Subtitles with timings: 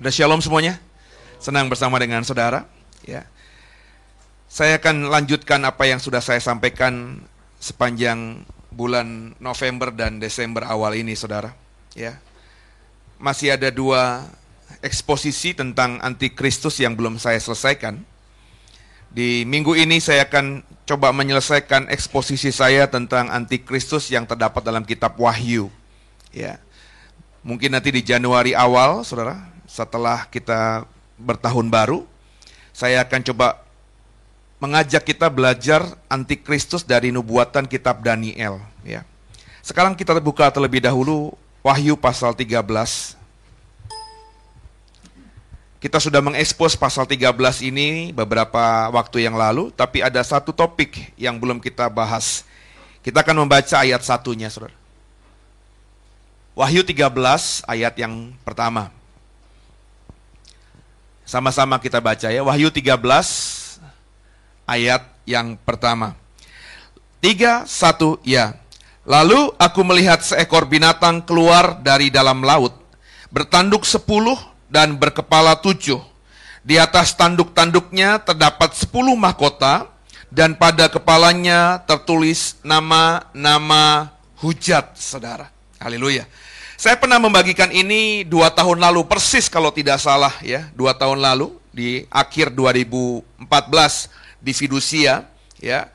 [0.00, 0.80] Ada shalom semuanya?
[1.36, 2.64] Senang bersama dengan saudara.
[3.04, 3.28] Ya.
[4.48, 7.20] Saya akan lanjutkan apa yang sudah saya sampaikan
[7.60, 8.40] sepanjang
[8.72, 11.52] bulan November dan Desember awal ini, saudara.
[11.92, 12.16] Ya.
[13.20, 14.24] Masih ada dua
[14.80, 18.00] eksposisi tentang antikristus yang belum saya selesaikan.
[19.12, 25.20] Di minggu ini saya akan coba menyelesaikan eksposisi saya tentang antikristus yang terdapat dalam kitab
[25.20, 25.68] Wahyu.
[26.32, 26.56] Ya.
[27.44, 30.82] Mungkin nanti di Januari awal, Saudara, setelah kita
[31.14, 32.02] bertahun baru,
[32.74, 33.62] saya akan coba
[34.58, 39.06] mengajak kita belajar antikristus dari nubuatan kitab Daniel, ya.
[39.62, 43.14] Sekarang kita buka terlebih dahulu Wahyu pasal 13.
[45.80, 51.40] Kita sudah mengekspos pasal 13 ini beberapa waktu yang lalu, tapi ada satu topik yang
[51.40, 52.44] belum kita bahas.
[53.00, 54.76] Kita akan membaca ayat satunya, saudara.
[56.52, 58.99] Wahyu 13 ayat yang pertama.
[61.30, 62.42] Sama-sama kita baca ya.
[62.42, 62.98] Wahyu 13
[64.66, 66.18] ayat yang pertama.
[67.22, 68.58] Tiga, satu, ya.
[69.06, 72.74] Lalu aku melihat seekor binatang keluar dari dalam laut,
[73.30, 74.34] bertanduk sepuluh
[74.66, 76.02] dan berkepala tujuh.
[76.66, 79.86] Di atas tanduk-tanduknya terdapat sepuluh mahkota,
[80.34, 84.10] dan pada kepalanya tertulis nama-nama
[84.42, 85.46] hujat, saudara.
[85.78, 86.26] Haleluya.
[86.80, 91.52] Saya pernah membagikan ini dua tahun lalu, persis kalau tidak salah ya, dua tahun lalu
[91.76, 93.36] di akhir 2014
[94.40, 95.28] di Fidusia
[95.60, 95.92] ya.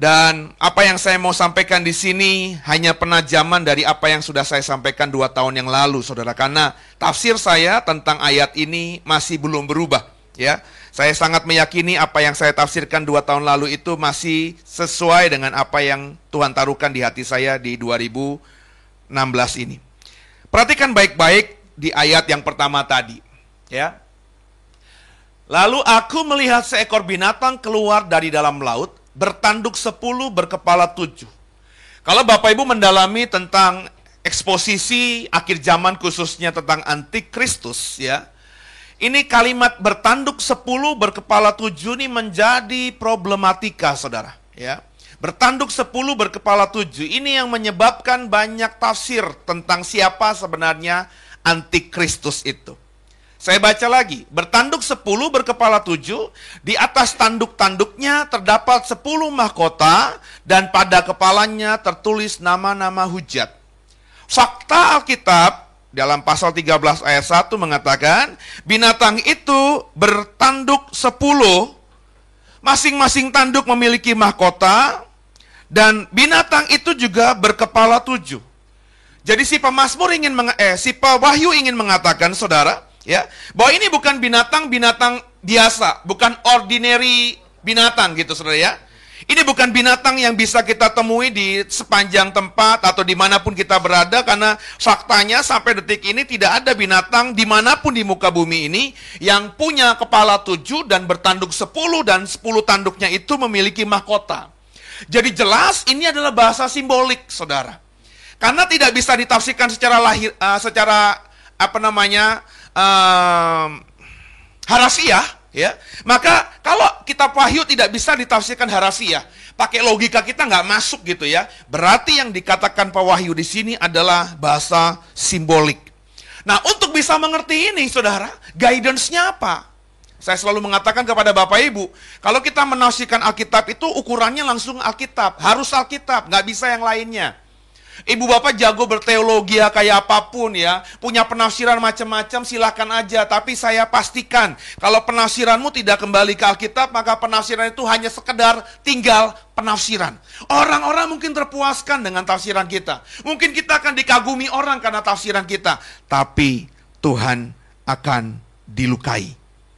[0.00, 4.64] Dan apa yang saya mau sampaikan di sini hanya penajaman dari apa yang sudah saya
[4.64, 6.32] sampaikan dua tahun yang lalu, saudara.
[6.32, 10.08] Karena tafsir saya tentang ayat ini masih belum berubah,
[10.40, 10.64] ya.
[10.88, 15.84] Saya sangat meyakini apa yang saya tafsirkan dua tahun lalu itu masih sesuai dengan apa
[15.84, 18.40] yang Tuhan taruhkan di hati saya di 2016
[19.68, 19.92] ini.
[20.54, 23.18] Perhatikan baik-baik di ayat yang pertama tadi,
[23.66, 23.98] ya.
[25.50, 31.26] Lalu aku melihat seekor binatang keluar dari dalam laut, bertanduk sepuluh, berkepala tujuh.
[32.06, 33.90] Kalau Bapak Ibu mendalami tentang
[34.22, 38.30] eksposisi akhir zaman khususnya tentang antikristus, ya,
[39.02, 44.38] ini kalimat bertanduk sepuluh, berkepala tujuh ini menjadi problematika, saudara.
[44.54, 44.86] Ya,
[45.22, 47.06] Bertanduk sepuluh berkepala tujuh.
[47.06, 51.06] Ini yang menyebabkan banyak tafsir tentang siapa sebenarnya
[51.44, 52.74] antikristus itu.
[53.44, 56.32] Saya baca lagi, bertanduk sepuluh berkepala tujuh,
[56.64, 60.16] di atas tanduk-tanduknya terdapat sepuluh mahkota,
[60.48, 63.52] dan pada kepalanya tertulis nama-nama hujat.
[64.24, 65.60] Fakta Alkitab
[65.92, 68.32] dalam pasal 13 ayat 1 mengatakan,
[68.64, 71.76] binatang itu bertanduk sepuluh,
[72.64, 75.04] masing-masing tanduk memiliki mahkota,
[75.68, 78.40] dan binatang itu juga berkepala tujuh.
[79.24, 84.16] Jadi si pemazmur ingin meng eh si Wahyu ingin mengatakan saudara, ya, bahwa ini bukan
[84.16, 88.72] binatang-binatang biasa, bukan ordinary binatang gitu saudara ya.
[89.24, 93.80] Ini bukan binatang yang bisa kita temui di sepanjang tempat atau di mana pun kita
[93.80, 98.68] berada karena faktanya sampai detik ini tidak ada binatang di mana pun di muka bumi
[98.68, 98.82] ini
[99.24, 104.52] yang punya kepala tujuh dan bertanduk sepuluh dan sepuluh tanduknya itu memiliki mahkota.
[105.08, 107.80] Jadi jelas ini adalah bahasa simbolik, saudara.
[108.36, 111.16] Karena tidak bisa ditafsirkan secara lahir, uh, secara
[111.56, 112.44] apa namanya
[112.76, 113.72] uh,
[114.68, 115.24] harafiah,
[115.54, 115.78] ya.
[116.02, 119.22] Maka kalau kita Wahyu tidak bisa ditafsirkan harafiah,
[119.54, 121.46] pakai logika kita nggak masuk gitu ya.
[121.70, 125.78] Berarti yang dikatakan Pak Wahyu di sini adalah bahasa simbolik.
[126.44, 129.64] Nah, untuk bisa mengerti ini, saudara, guidance-nya apa?
[130.20, 131.88] Saya selalu mengatakan kepada Bapak Ibu,
[132.20, 137.36] kalau kita menafsirkan Alkitab itu ukurannya langsung Alkitab, harus Alkitab, nggak bisa yang lainnya.
[138.02, 143.22] Ibu bapak jago berteologi ya kayak apa pun ya, punya penafsiran macam-macam silahkan aja.
[143.30, 149.38] Tapi saya pastikan kalau penafsiranmu tidak kembali ke Alkitab, maka penafsiran itu hanya sekedar tinggal
[149.54, 150.18] penafsiran.
[150.50, 153.06] Orang-orang mungkin terpuaskan dengan tafsiran kita.
[153.22, 155.78] Mungkin kita akan dikagumi orang karena tafsiran kita.
[156.10, 156.66] Tapi
[156.98, 157.54] Tuhan
[157.86, 158.22] akan
[158.66, 159.30] dilukai.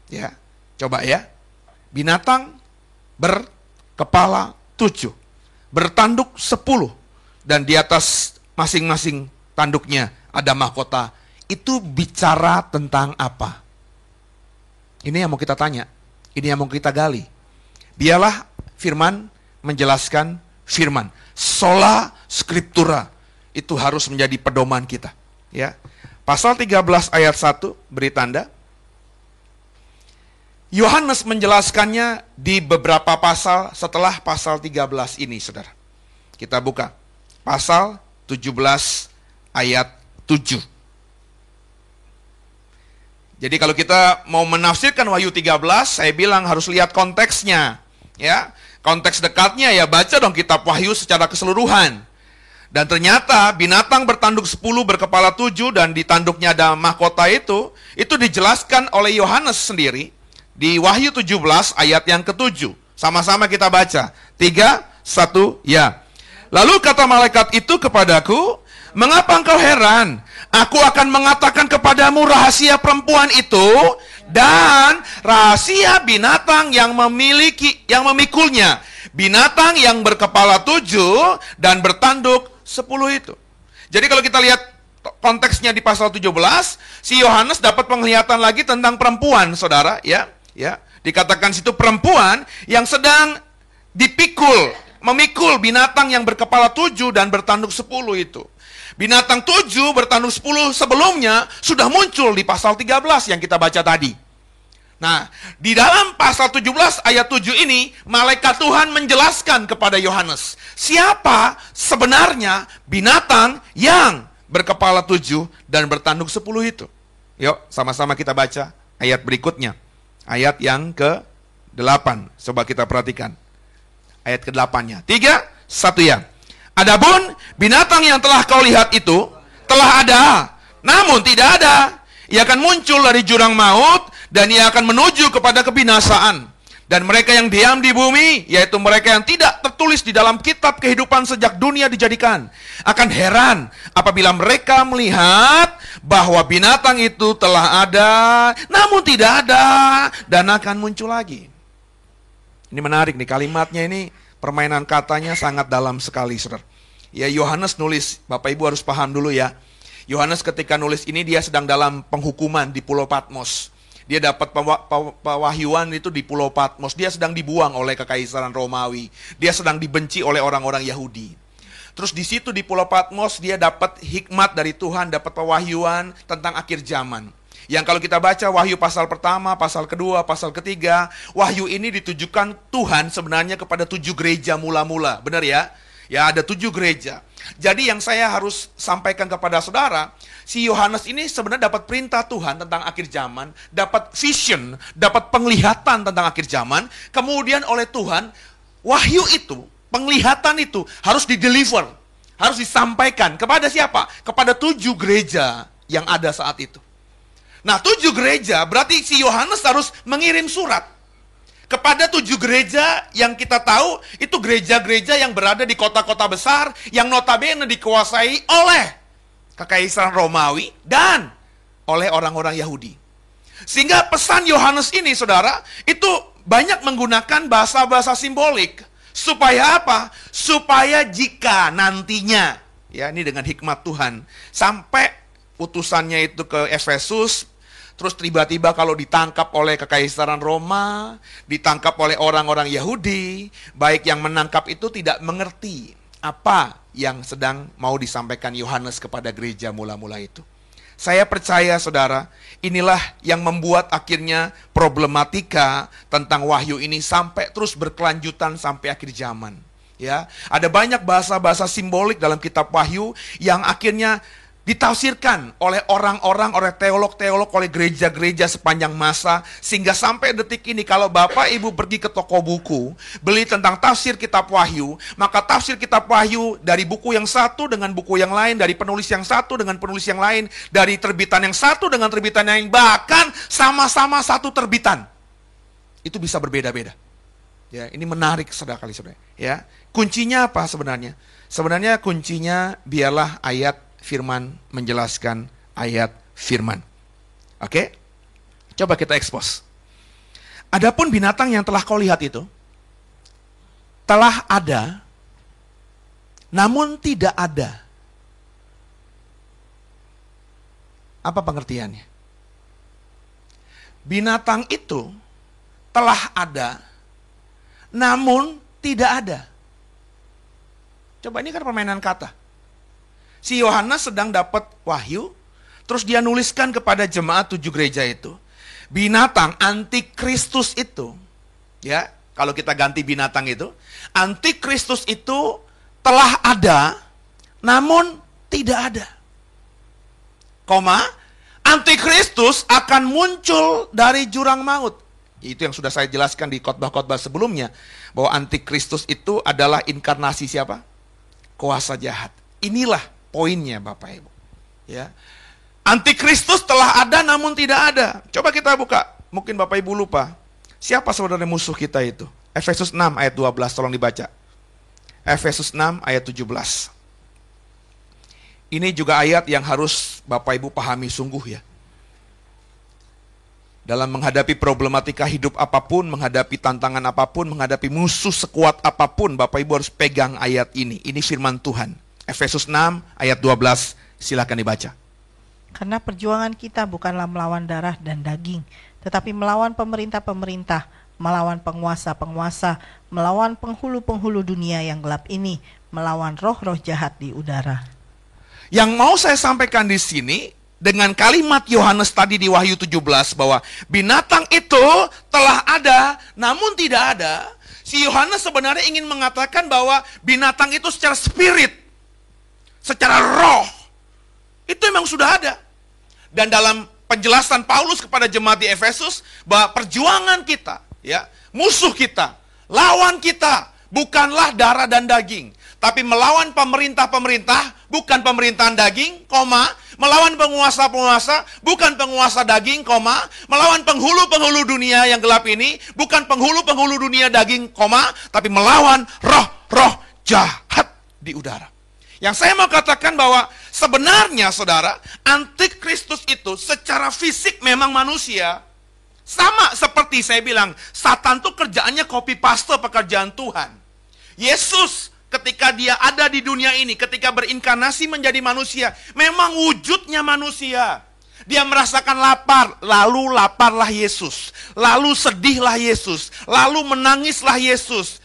[0.08, 0.32] Ya,
[0.80, 1.26] coba ya.
[1.92, 2.56] Binatang
[3.16, 5.12] berkepala tujuh,
[5.72, 6.92] bertanduk sepuluh,
[7.46, 11.14] dan di atas masing-masing tanduknya ada mahkota.
[11.46, 13.62] Itu bicara tentang apa?
[15.06, 15.86] Ini yang mau kita tanya.
[16.34, 17.22] Ini yang mau kita gali.
[17.94, 18.44] Biarlah
[18.74, 19.30] firman
[19.62, 21.08] menjelaskan firman.
[21.32, 23.08] Sola scriptura
[23.54, 25.14] itu harus menjadi pedoman kita,
[25.54, 25.78] ya.
[26.26, 26.82] Pasal 13
[27.14, 28.50] ayat 1 beri tanda.
[30.74, 35.70] Yohanes menjelaskannya di beberapa pasal setelah pasal 13 ini, saudara.
[36.34, 37.05] Kita buka.
[37.46, 38.50] Pasal 17
[39.54, 39.86] ayat
[40.26, 40.58] 7.
[43.38, 47.78] Jadi kalau kita mau menafsirkan Wahyu 13, saya bilang harus lihat konteksnya.
[48.18, 48.50] Ya,
[48.82, 52.02] konteks dekatnya ya baca dong kitab Wahyu secara keseluruhan.
[52.74, 58.90] Dan ternyata binatang bertanduk 10 berkepala 7 dan di tanduknya ada mahkota itu, itu dijelaskan
[58.90, 60.10] oleh Yohanes sendiri
[60.50, 62.74] di Wahyu 17 ayat yang ketujuh.
[62.98, 64.10] Sama-sama kita baca.
[64.34, 66.05] 3, 1, ya.
[66.54, 68.60] Lalu kata malaikat itu kepadaku,
[68.96, 70.24] Mengapa engkau heran?
[70.48, 73.68] Aku akan mengatakan kepadamu rahasia perempuan itu
[74.32, 78.80] dan rahasia binatang yang memiliki yang memikulnya.
[79.12, 83.36] Binatang yang berkepala tujuh dan bertanduk sepuluh itu.
[83.92, 84.64] Jadi kalau kita lihat
[85.20, 86.32] konteksnya di pasal 17,
[87.04, 90.80] si Yohanes dapat penglihatan lagi tentang perempuan, saudara, ya, ya.
[91.04, 93.36] Dikatakan situ perempuan yang sedang
[93.92, 94.72] dipikul,
[95.02, 98.44] memikul binatang yang berkepala tujuh dan bertanduk sepuluh itu.
[98.96, 104.14] Binatang tujuh bertanduk sepuluh sebelumnya sudah muncul di pasal 13 yang kita baca tadi.
[104.96, 105.28] Nah,
[105.60, 113.60] di dalam pasal 17 ayat 7 ini, malaikat Tuhan menjelaskan kepada Yohanes, siapa sebenarnya binatang
[113.76, 116.88] yang berkepala tujuh dan bertanduk sepuluh itu.
[117.36, 119.76] Yuk, sama-sama kita baca ayat berikutnya.
[120.24, 122.06] Ayat yang ke-8.
[122.40, 123.36] Coba kita perhatikan.
[124.26, 125.06] Ayat ke-8-nya.
[125.06, 126.26] Tiga, satu ya.
[126.74, 129.30] Adapun binatang yang telah kau lihat itu
[129.70, 130.22] telah ada,
[130.82, 132.02] namun tidak ada.
[132.26, 136.58] Ia akan muncul dari jurang maut dan ia akan menuju kepada kebinasaan.
[136.86, 141.26] Dan mereka yang diam di bumi, yaitu mereka yang tidak tertulis di dalam kitab kehidupan
[141.26, 142.46] sejak dunia dijadikan,
[142.86, 148.10] akan heran apabila mereka melihat bahwa binatang itu telah ada,
[148.70, 149.66] namun tidak ada,
[150.30, 151.55] dan akan muncul lagi.
[152.70, 154.10] Ini menarik nih, kalimatnya ini
[154.42, 156.62] permainan katanya sangat dalam sekali, saudara.
[157.14, 159.54] Ya Yohanes nulis, Bapak Ibu harus paham dulu ya.
[160.06, 163.74] Yohanes ketika nulis ini dia sedang dalam penghukuman di Pulau Patmos.
[164.06, 164.54] Dia dapat
[165.22, 166.94] pewahyuan itu di Pulau Patmos.
[166.94, 169.10] Dia sedang dibuang oleh kekaisaran Romawi.
[169.34, 171.34] Dia sedang dibenci oleh orang-orang Yahudi.
[171.96, 176.86] Terus di situ di Pulau Patmos dia dapat hikmat dari Tuhan, dapat pewahyuan tentang akhir
[176.86, 177.34] zaman.
[177.66, 183.10] Yang kalau kita baca wahyu pasal pertama, pasal kedua, pasal ketiga, wahyu ini ditujukan Tuhan
[183.10, 185.18] sebenarnya kepada tujuh gereja mula-mula.
[185.22, 185.74] Benar ya?
[186.06, 187.26] Ya ada tujuh gereja.
[187.58, 190.14] Jadi yang saya harus sampaikan kepada saudara,
[190.46, 196.26] si Yohanes ini sebenarnya dapat perintah Tuhan tentang akhir zaman, dapat vision, dapat penglihatan tentang
[196.26, 198.30] akhir zaman, kemudian oleh Tuhan,
[198.86, 201.86] wahyu itu, penglihatan itu harus dideliver,
[202.38, 204.06] harus disampaikan kepada siapa?
[204.22, 206.85] Kepada tujuh gereja yang ada saat itu.
[207.66, 210.86] Nah, tujuh gereja berarti si Yohanes harus mengirim surat
[211.66, 217.66] kepada tujuh gereja yang kita tahu itu gereja-gereja yang berada di kota-kota besar yang notabene
[217.66, 218.84] dikuasai oleh
[219.58, 221.26] kekaisaran Romawi dan
[221.90, 222.94] oleh orang-orang Yahudi.
[223.66, 225.58] Sehingga pesan Yohanes ini saudara
[225.90, 226.06] itu
[226.46, 230.14] banyak menggunakan bahasa-bahasa simbolik supaya apa?
[230.30, 232.62] Supaya jika nantinya
[232.94, 234.22] ya ini dengan hikmat Tuhan
[234.54, 235.10] sampai
[235.58, 237.55] utusannya itu ke Efesus
[237.96, 241.16] Terus tiba-tiba kalau ditangkap oleh kekaisaran Roma,
[241.48, 248.52] ditangkap oleh orang-orang Yahudi, baik yang menangkap itu tidak mengerti apa yang sedang mau disampaikan
[248.52, 250.44] Yohanes kepada gereja mula-mula itu.
[250.96, 252.28] Saya percaya saudara,
[252.64, 259.56] inilah yang membuat akhirnya problematika tentang wahyu ini sampai terus berkelanjutan sampai akhir zaman.
[259.96, 264.20] Ya, ada banyak bahasa-bahasa simbolik dalam kitab Wahyu yang akhirnya
[264.66, 271.46] ditafsirkan oleh orang-orang, oleh teolog-teolog, oleh gereja-gereja sepanjang masa, sehingga sampai detik ini kalau Bapak
[271.54, 272.90] Ibu pergi ke toko buku,
[273.22, 278.18] beli tentang tafsir kitab Wahyu, maka tafsir kitab Wahyu dari buku yang satu dengan buku
[278.18, 282.10] yang lain, dari penulis yang satu dengan penulis yang lain, dari terbitan yang satu dengan
[282.10, 285.06] terbitan yang lain, bahkan sama-sama satu terbitan.
[286.02, 286.90] Itu bisa berbeda-beda.
[287.70, 289.18] Ya, ini menarik saudara kali saudara.
[289.38, 289.62] Ya,
[289.94, 291.14] kuncinya apa sebenarnya?
[291.46, 296.78] Sebenarnya kuncinya biarlah ayat firman menjelaskan ayat firman.
[297.58, 297.90] Oke?
[298.78, 299.66] Coba kita ekspos.
[300.70, 302.46] Adapun binatang yang telah kau lihat itu
[304.06, 305.02] telah ada
[306.54, 307.82] namun tidak ada.
[311.26, 312.06] Apa pengertiannya?
[314.06, 315.10] Binatang itu
[315.90, 316.78] telah ada
[317.90, 319.40] namun tidak ada.
[321.26, 322.45] Coba ini kan permainan kata
[323.46, 325.30] si Yohanes sedang dapat wahyu,
[325.86, 328.34] terus dia nuliskan kepada jemaat tujuh gereja itu.
[328.90, 331.14] Binatang antikristus itu,
[331.78, 333.70] ya, kalau kita ganti binatang itu,
[334.10, 335.62] antikristus itu
[336.02, 336.98] telah ada,
[337.62, 338.18] namun
[338.50, 339.06] tidak ada.
[340.66, 340.98] Koma,
[341.66, 345.02] Antikristus akan muncul dari jurang maut.
[345.42, 347.74] Itu yang sudah saya jelaskan di khotbah-khotbah sebelumnya
[348.14, 350.86] bahwa antikristus itu adalah inkarnasi siapa?
[351.58, 352.30] Kuasa jahat.
[352.62, 354.30] Inilah poinnya Bapak Ibu.
[354.86, 355.10] Ya.
[355.86, 358.22] Antikristus telah ada namun tidak ada.
[358.34, 359.06] Coba kita buka.
[359.30, 360.34] Mungkin Bapak Ibu lupa.
[360.82, 362.26] Siapa sebenarnya musuh kita itu?
[362.56, 364.26] Efesus 6 ayat 12 tolong dibaca.
[365.26, 366.42] Efesus 6 ayat 17.
[368.66, 371.60] Ini juga ayat yang harus Bapak Ibu pahami sungguh ya.
[373.86, 379.38] Dalam menghadapi problematika hidup apa pun, menghadapi tantangan apa pun, menghadapi musuh sekuat apa pun,
[379.38, 380.98] Bapak Ibu harus pegang ayat ini.
[381.06, 381.94] Ini firman Tuhan.
[382.26, 384.90] Efesus 6 ayat 12, silakan dibaca.
[385.70, 388.66] Karena perjuangan kita bukanlah melawan darah dan daging,
[389.06, 395.62] tetapi melawan pemerintah-pemerintah, melawan penguasa-penguasa, melawan penghulu-penghulu dunia yang gelap ini,
[395.94, 397.86] melawan roh-roh jahat di udara.
[398.74, 404.44] Yang mau saya sampaikan di sini dengan kalimat Yohanes tadi di Wahyu 17 bahwa binatang
[404.50, 404.86] itu
[405.30, 407.46] telah ada namun tidak ada.
[407.86, 411.85] Si Yohanes sebenarnya ingin mengatakan bahwa binatang itu secara spirit,
[412.86, 413.66] secara roh,
[414.70, 415.58] itu memang sudah ada.
[416.30, 422.38] Dan dalam penjelasan Paulus kepada jemaat di Efesus bahwa perjuangan kita, ya, musuh kita,
[422.70, 425.50] lawan kita bukanlah darah dan daging,
[425.82, 429.66] tapi melawan pemerintah-pemerintah, bukan pemerintahan daging, koma,
[429.98, 433.14] melawan penguasa-penguasa, bukan penguasa daging, koma,
[433.46, 439.94] melawan penghulu-penghulu dunia yang gelap ini, bukan penghulu-penghulu dunia daging, koma, tapi melawan roh-roh
[440.26, 440.90] jahat
[441.22, 441.75] di udara.
[442.16, 448.64] Yang saya mau katakan bahwa sebenarnya saudara, antikristus itu secara fisik memang manusia.
[449.26, 453.74] Sama seperti saya bilang, Satan tuh kerjaannya copy paste pekerjaan Tuhan.
[454.38, 461.02] Yesus ketika dia ada di dunia ini, ketika berinkarnasi menjadi manusia, memang wujudnya manusia.
[461.44, 464.56] Dia merasakan lapar, lalu laparlah Yesus.
[464.72, 466.32] Lalu sedihlah Yesus.
[466.48, 468.24] Lalu menangislah Yesus.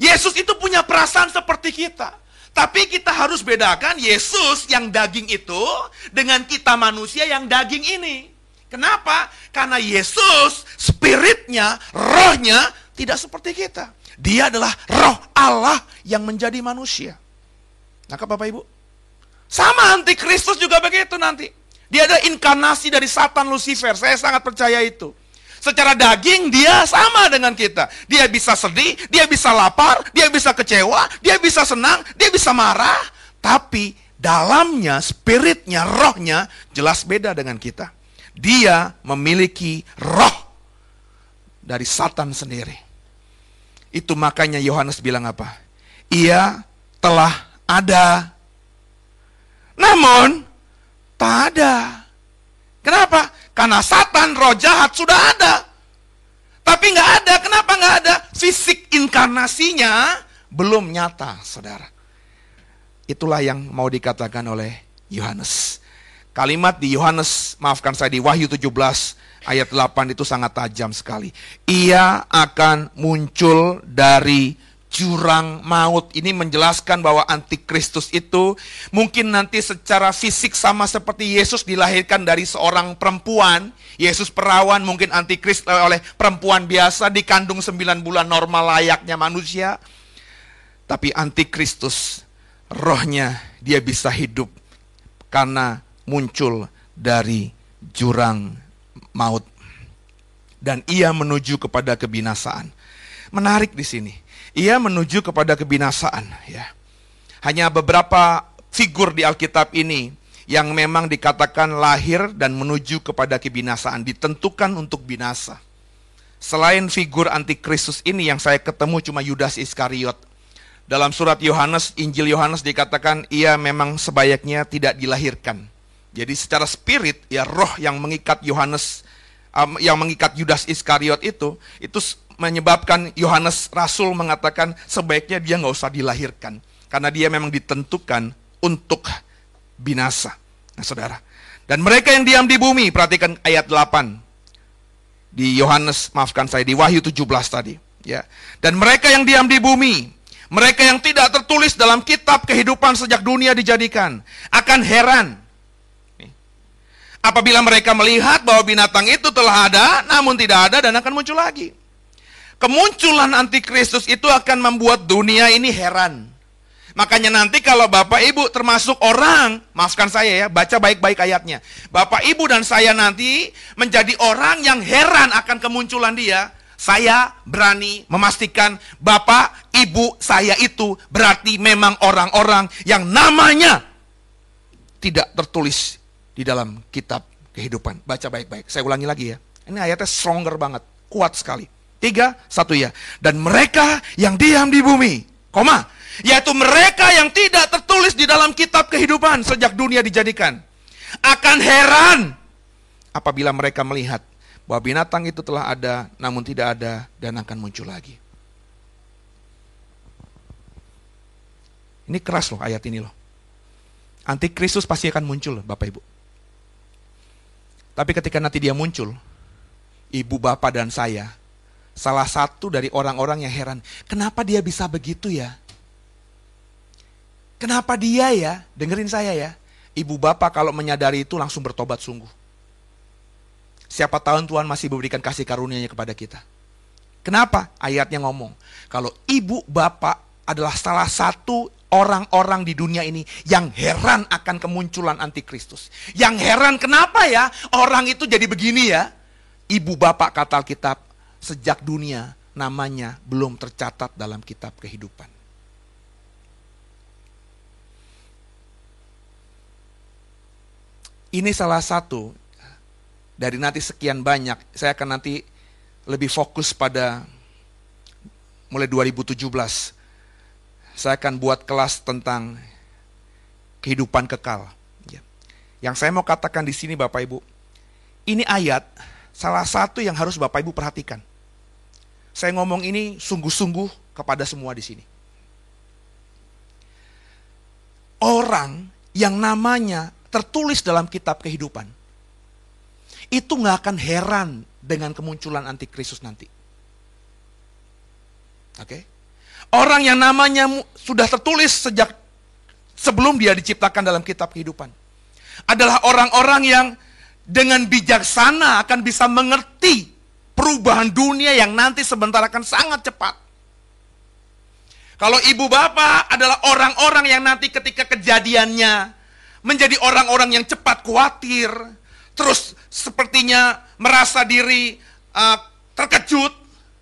[0.00, 2.16] Yesus itu punya perasaan seperti kita.
[2.56, 5.64] Tapi kita harus bedakan Yesus yang daging itu
[6.08, 8.32] dengan kita manusia yang daging ini.
[8.72, 9.28] Kenapa?
[9.52, 13.92] Karena Yesus, spiritnya, rohnya tidak seperti kita.
[14.16, 17.20] Dia adalah roh Allah yang menjadi manusia.
[18.08, 18.64] Nah, Bapak Ibu?
[19.46, 21.52] Sama antikristus juga begitu nanti.
[21.92, 23.92] Dia ada inkarnasi dari Satan Lucifer.
[23.94, 25.12] Saya sangat percaya itu.
[25.66, 27.90] Secara daging dia sama dengan kita.
[28.06, 33.02] Dia bisa sedih, dia bisa lapar, dia bisa kecewa, dia bisa senang, dia bisa marah.
[33.42, 37.90] Tapi dalamnya, spiritnya, rohnya jelas beda dengan kita.
[38.30, 40.36] Dia memiliki roh
[41.58, 42.78] dari Satan sendiri.
[43.90, 45.50] Itu makanya Yohanes bilang apa?
[46.14, 46.62] Ia
[47.02, 48.38] telah ada.
[49.74, 50.46] Namun,
[51.18, 52.06] tak ada.
[52.86, 53.34] Kenapa?
[53.56, 55.64] Karena Satan, roh jahat sudah ada.
[56.60, 57.34] Tapi nggak ada.
[57.40, 58.14] Kenapa nggak ada?
[58.36, 60.20] Fisik inkarnasinya
[60.52, 61.88] belum nyata, saudara.
[63.08, 65.80] Itulah yang mau dikatakan oleh Yohanes.
[66.36, 68.60] Kalimat di Yohanes, maafkan saya di Wahyu 17
[69.48, 71.32] ayat 8 itu sangat tajam sekali.
[71.64, 74.52] Ia akan muncul dari
[74.96, 76.08] jurang maut.
[76.16, 78.56] Ini menjelaskan bahwa antikristus itu
[78.88, 83.76] mungkin nanti secara fisik sama seperti Yesus dilahirkan dari seorang perempuan.
[84.00, 89.76] Yesus perawan mungkin antikristus oleh perempuan biasa dikandung 9 bulan normal layaknya manusia.
[90.88, 92.24] Tapi antikristus
[92.72, 94.48] rohnya dia bisa hidup
[95.28, 97.52] karena muncul dari
[97.92, 98.56] jurang
[99.12, 99.44] maut.
[100.56, 102.72] Dan ia menuju kepada kebinasaan.
[103.28, 104.25] Menarik di sini.
[104.56, 106.72] Ia menuju kepada kebinasaan, ya.
[107.44, 110.16] Hanya beberapa figur di Alkitab ini
[110.48, 115.60] yang memang dikatakan lahir dan menuju kepada kebinasaan, ditentukan untuk binasa.
[116.40, 120.16] Selain figur antikristus ini yang saya ketemu cuma Yudas Iskariot.
[120.88, 125.68] Dalam surat Yohanes, Injil Yohanes dikatakan ia memang sebayaknya tidak dilahirkan.
[126.16, 129.04] Jadi secara spirit ya roh yang mengikat Yohanes
[129.52, 131.98] um, yang mengikat Yudas Iskariot itu itu
[132.36, 139.08] menyebabkan Yohanes Rasul mengatakan sebaiknya dia nggak usah dilahirkan karena dia memang ditentukan untuk
[139.76, 140.36] binasa.
[140.76, 141.18] Nah, Saudara.
[141.66, 147.02] Dan mereka yang diam di bumi, perhatikan ayat 8 di Yohanes, maafkan saya di Wahyu
[147.02, 147.74] 17 tadi,
[148.06, 148.22] ya.
[148.62, 150.06] Dan mereka yang diam di bumi,
[150.46, 154.22] mereka yang tidak tertulis dalam kitab kehidupan sejak dunia dijadikan
[154.54, 155.26] akan heran
[157.26, 161.74] Apabila mereka melihat bahwa binatang itu telah ada, namun tidak ada dan akan muncul lagi.
[162.56, 166.36] Kemunculan antikristus itu akan membuat dunia ini heran.
[166.96, 171.60] Makanya nanti kalau Bapak Ibu termasuk orang, maafkan saya ya, baca baik-baik ayatnya.
[171.92, 176.56] Bapak Ibu dan saya nanti menjadi orang yang heran akan kemunculan dia.
[176.80, 183.84] Saya berani memastikan Bapak, Ibu saya itu berarti memang orang-orang yang namanya
[184.96, 186.00] tidak tertulis
[186.32, 188.08] di dalam kitab kehidupan.
[188.08, 188.72] Baca baik-baik.
[188.72, 189.38] Saya ulangi lagi ya.
[189.68, 190.80] Ini ayatnya stronger banget,
[191.12, 191.75] kuat sekali.
[191.96, 192.92] Tiga, satu ya.
[193.18, 195.88] Dan mereka yang diam di bumi, koma,
[196.20, 200.60] yaitu mereka yang tidak tertulis di dalam kitab kehidupan sejak dunia dijadikan,
[201.24, 202.20] akan heran
[203.16, 204.20] apabila mereka melihat
[204.68, 208.18] bahwa binatang itu telah ada, namun tidak ada, dan akan muncul lagi.
[212.06, 213.10] Ini keras loh ayat ini loh.
[214.26, 216.02] Antikristus pasti akan muncul, Bapak Ibu.
[217.96, 219.16] Tapi ketika nanti dia muncul,
[220.12, 221.32] ibu, bapak, dan saya,
[221.96, 225.56] salah satu dari orang-orang yang heran, kenapa dia bisa begitu ya?
[227.56, 228.68] Kenapa dia ya?
[228.76, 229.50] Dengerin saya ya.
[229.96, 232.28] Ibu bapak kalau menyadari itu langsung bertobat sungguh.
[233.88, 236.44] Siapa tahun Tuhan masih memberikan kasih karunia-Nya kepada kita.
[237.24, 237.72] Kenapa?
[237.80, 238.52] Ayatnya ngomong,
[238.86, 245.90] kalau ibu bapak adalah salah satu orang-orang di dunia ini yang heran akan kemunculan antikristus.
[246.14, 249.10] Yang heran kenapa ya orang itu jadi begini ya?
[249.66, 250.98] Ibu bapak kata Alkitab,
[251.46, 255.30] sejak dunia namanya belum tercatat dalam kitab kehidupan.
[261.30, 262.32] Ini salah satu
[263.36, 264.56] dari nanti sekian banyak.
[264.72, 265.44] Saya akan nanti
[266.08, 267.28] lebih fokus pada
[268.72, 269.36] mulai 2017.
[270.96, 272.56] Saya akan buat kelas tentang
[273.84, 274.72] kehidupan kekal.
[275.12, 275.20] Ya.
[275.84, 277.38] Yang saya mau katakan di sini Bapak Ibu,
[278.24, 278.88] ini ayat
[279.36, 281.20] salah satu yang harus Bapak Ibu perhatikan.
[282.36, 285.00] Saya ngomong ini sungguh-sungguh kepada semua di sini.
[288.20, 291.88] Orang yang namanya tertulis dalam kitab kehidupan,
[293.32, 294.48] itu nggak akan heran
[294.84, 296.44] dengan kemunculan antikristus nanti.
[298.84, 298.84] Oke?
[298.84, 299.02] Okay?
[299.72, 302.12] Orang yang namanya sudah tertulis sejak
[302.92, 304.92] sebelum dia diciptakan dalam kitab kehidupan
[305.64, 306.86] adalah orang-orang yang
[307.48, 310.15] dengan bijaksana akan bisa mengerti
[310.56, 313.36] perubahan dunia yang nanti sebentar akan sangat cepat.
[315.16, 319.12] Kalau ibu bapak adalah orang-orang yang nanti ketika kejadiannya
[319.64, 321.68] menjadi orang-orang yang cepat khawatir,
[322.36, 324.96] terus sepertinya merasa diri
[325.32, 325.56] uh,
[325.96, 326.52] terkejut.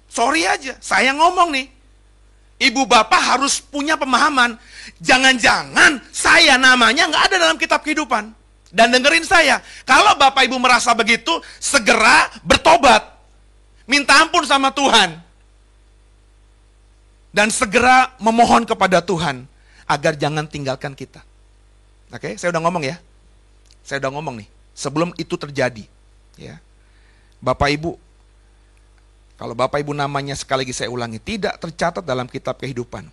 [0.07, 1.67] Sorry aja, saya ngomong nih.
[2.55, 4.55] Ibu bapak harus punya pemahaman.
[5.03, 8.31] Jangan-jangan saya namanya nggak ada dalam kitab kehidupan.
[8.75, 13.14] Dan dengerin saya, kalau bapak ibu merasa begitu, segera bertobat.
[13.85, 15.21] Minta ampun sama Tuhan.
[17.35, 19.45] Dan segera memohon kepada Tuhan
[19.91, 21.21] agar jangan tinggalkan kita.
[22.15, 22.97] Oke, saya udah ngomong ya.
[23.83, 24.49] Saya udah ngomong nih.
[24.75, 25.87] Sebelum itu terjadi,
[26.39, 26.59] ya.
[27.43, 27.99] Bapak Ibu,
[29.35, 33.07] kalau Bapak Ibu namanya sekali lagi saya ulangi, tidak tercatat dalam kitab kehidupan.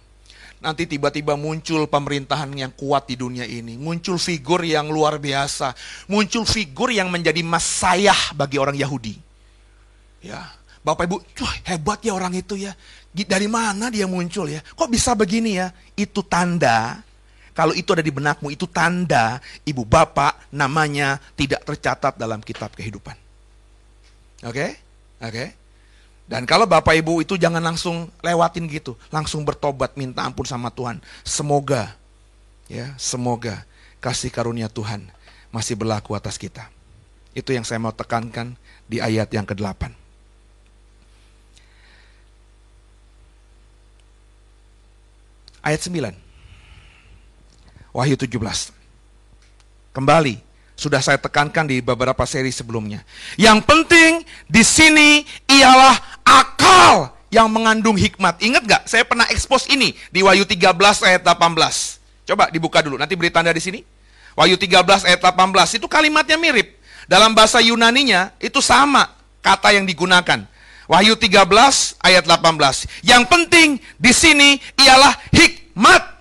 [0.62, 3.82] Nanti tiba-tiba muncul pemerintahan yang kuat di dunia ini.
[3.82, 5.74] Muncul figur yang luar biasa.
[6.06, 9.18] Muncul figur yang menjadi masayah bagi orang Yahudi.
[10.22, 12.74] Ya, Bapak Ibu, wah hebat ya orang itu ya.
[13.13, 14.63] Dari mana dia muncul ya?
[14.63, 15.70] Kok bisa begini ya?
[15.94, 17.06] Itu tanda
[17.52, 23.15] kalau itu ada di benakmu, itu tanda ibu bapak namanya tidak tercatat dalam kitab kehidupan.
[24.48, 24.56] Oke?
[24.56, 24.70] Okay?
[25.20, 25.32] Oke?
[25.36, 25.48] Okay?
[26.32, 28.96] Dan kalau bapak ibu itu jangan langsung lewatin gitu.
[29.12, 31.04] Langsung bertobat minta ampun sama Tuhan.
[31.28, 31.91] Semoga,
[32.72, 33.67] ya semoga
[34.00, 35.12] kasih karunia Tuhan
[35.52, 36.72] masih berlaku atas kita.
[37.36, 38.56] Itu yang saya mau tekankan
[38.88, 40.01] di ayat yang ke-8.
[45.62, 46.13] Ayat 9.
[47.93, 48.74] Wahyu 17.
[49.93, 50.41] Kembali,
[50.74, 53.06] sudah saya tekankan di beberapa seri sebelumnya.
[53.38, 55.95] Yang penting di sini ialah
[56.26, 58.41] akal yang mengandung hikmat.
[58.41, 58.84] Ingat gak?
[58.89, 62.02] Saya pernah expose ini di Wahyu 13 ayat 18.
[62.26, 63.86] Coba dibuka dulu, nanti beri tanda di sini.
[64.34, 66.80] Wahyu 13 ayat 18, itu kalimatnya mirip.
[67.06, 69.12] Dalam bahasa Yunaninya itu sama
[69.43, 70.47] kata yang digunakan.
[70.91, 71.47] Wahyu 13
[72.04, 73.08] ayat 18.
[73.08, 76.12] Yang penting di sini ialah hikmat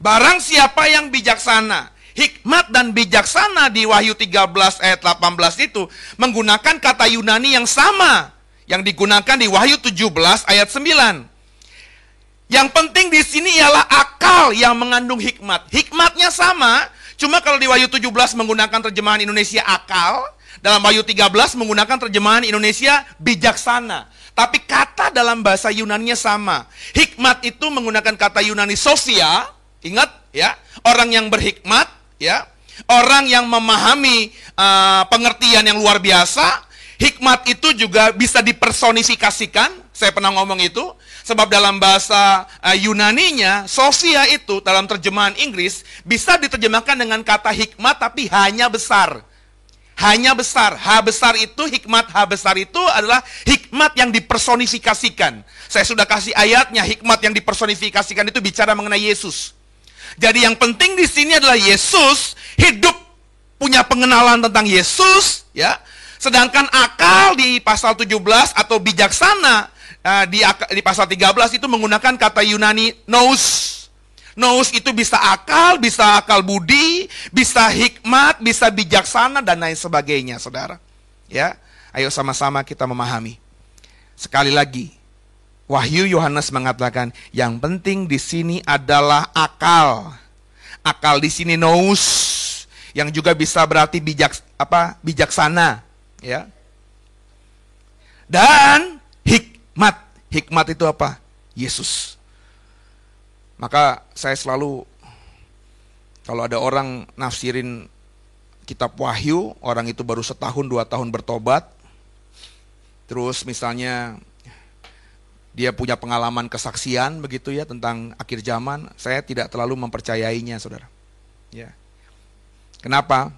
[0.00, 5.84] Barang siapa yang bijaksana, hikmat dan bijaksana di Wahyu 13 ayat 18 itu
[6.16, 8.32] menggunakan kata Yunani yang sama
[8.64, 10.08] yang digunakan di Wahyu 17
[10.48, 11.28] ayat 9.
[12.48, 15.68] Yang penting di sini ialah akal yang mengandung hikmat.
[15.68, 16.88] Hikmatnya sama,
[17.20, 18.08] cuma kalau di Wahyu 17
[18.40, 20.24] menggunakan terjemahan Indonesia akal,
[20.60, 24.08] dalam Wahyu 13 menggunakan terjemahan Indonesia bijaksana.
[24.32, 26.64] Tapi kata dalam bahasa Yunani sama.
[26.96, 29.48] Hikmat itu menggunakan kata Yunani sofia,
[29.80, 30.52] Ingat ya,
[30.84, 31.88] orang yang berhikmat
[32.20, 32.44] ya,
[32.84, 36.68] orang yang memahami uh, pengertian yang luar biasa,
[37.00, 39.72] hikmat itu juga bisa dipersonifikasikan.
[39.96, 40.84] Saya pernah ngomong itu,
[41.24, 47.96] sebab dalam bahasa uh, Yunaninya, Sofia itu dalam terjemahan Inggris bisa diterjemahkan dengan kata hikmat
[47.96, 49.24] tapi hanya besar.
[50.00, 50.80] Hanya besar.
[50.80, 55.44] H besar itu, hikmat H besar itu adalah hikmat yang dipersonifikasikan.
[55.68, 59.52] Saya sudah kasih ayatnya, hikmat yang dipersonifikasikan itu bicara mengenai Yesus.
[60.16, 62.96] Jadi yang penting di sini adalah Yesus hidup
[63.60, 65.76] punya pengenalan tentang Yesus, ya.
[66.20, 68.12] Sedangkan akal di pasal 17
[68.56, 69.68] atau bijaksana
[70.28, 70.40] di,
[70.76, 73.79] di pasal 13 itu menggunakan kata Yunani nous.
[74.38, 80.78] Nous itu bisa akal, bisa akal budi, bisa hikmat, bisa bijaksana dan lain sebagainya, Saudara.
[81.26, 81.58] Ya.
[81.90, 83.42] Ayo sama-sama kita memahami.
[84.14, 84.94] Sekali lagi,
[85.66, 90.14] Wahyu Yohanes mengatakan yang penting di sini adalah akal.
[90.86, 92.02] Akal di sini nous
[92.94, 94.98] yang juga bisa berarti bijak apa?
[95.02, 95.82] bijaksana,
[96.22, 96.46] ya.
[98.30, 99.98] Dan hikmat.
[100.30, 101.18] Hikmat itu apa?
[101.58, 102.19] Yesus.
[103.60, 104.88] Maka saya selalu
[106.24, 107.84] kalau ada orang nafsirin
[108.64, 111.68] kitab Wahyu, orang itu baru setahun dua tahun bertobat,
[113.10, 114.16] terus misalnya
[115.50, 120.86] dia punya pengalaman kesaksian begitu ya tentang akhir zaman, saya tidak terlalu mempercayainya, saudara.
[121.50, 121.74] Ya.
[122.78, 123.34] Kenapa?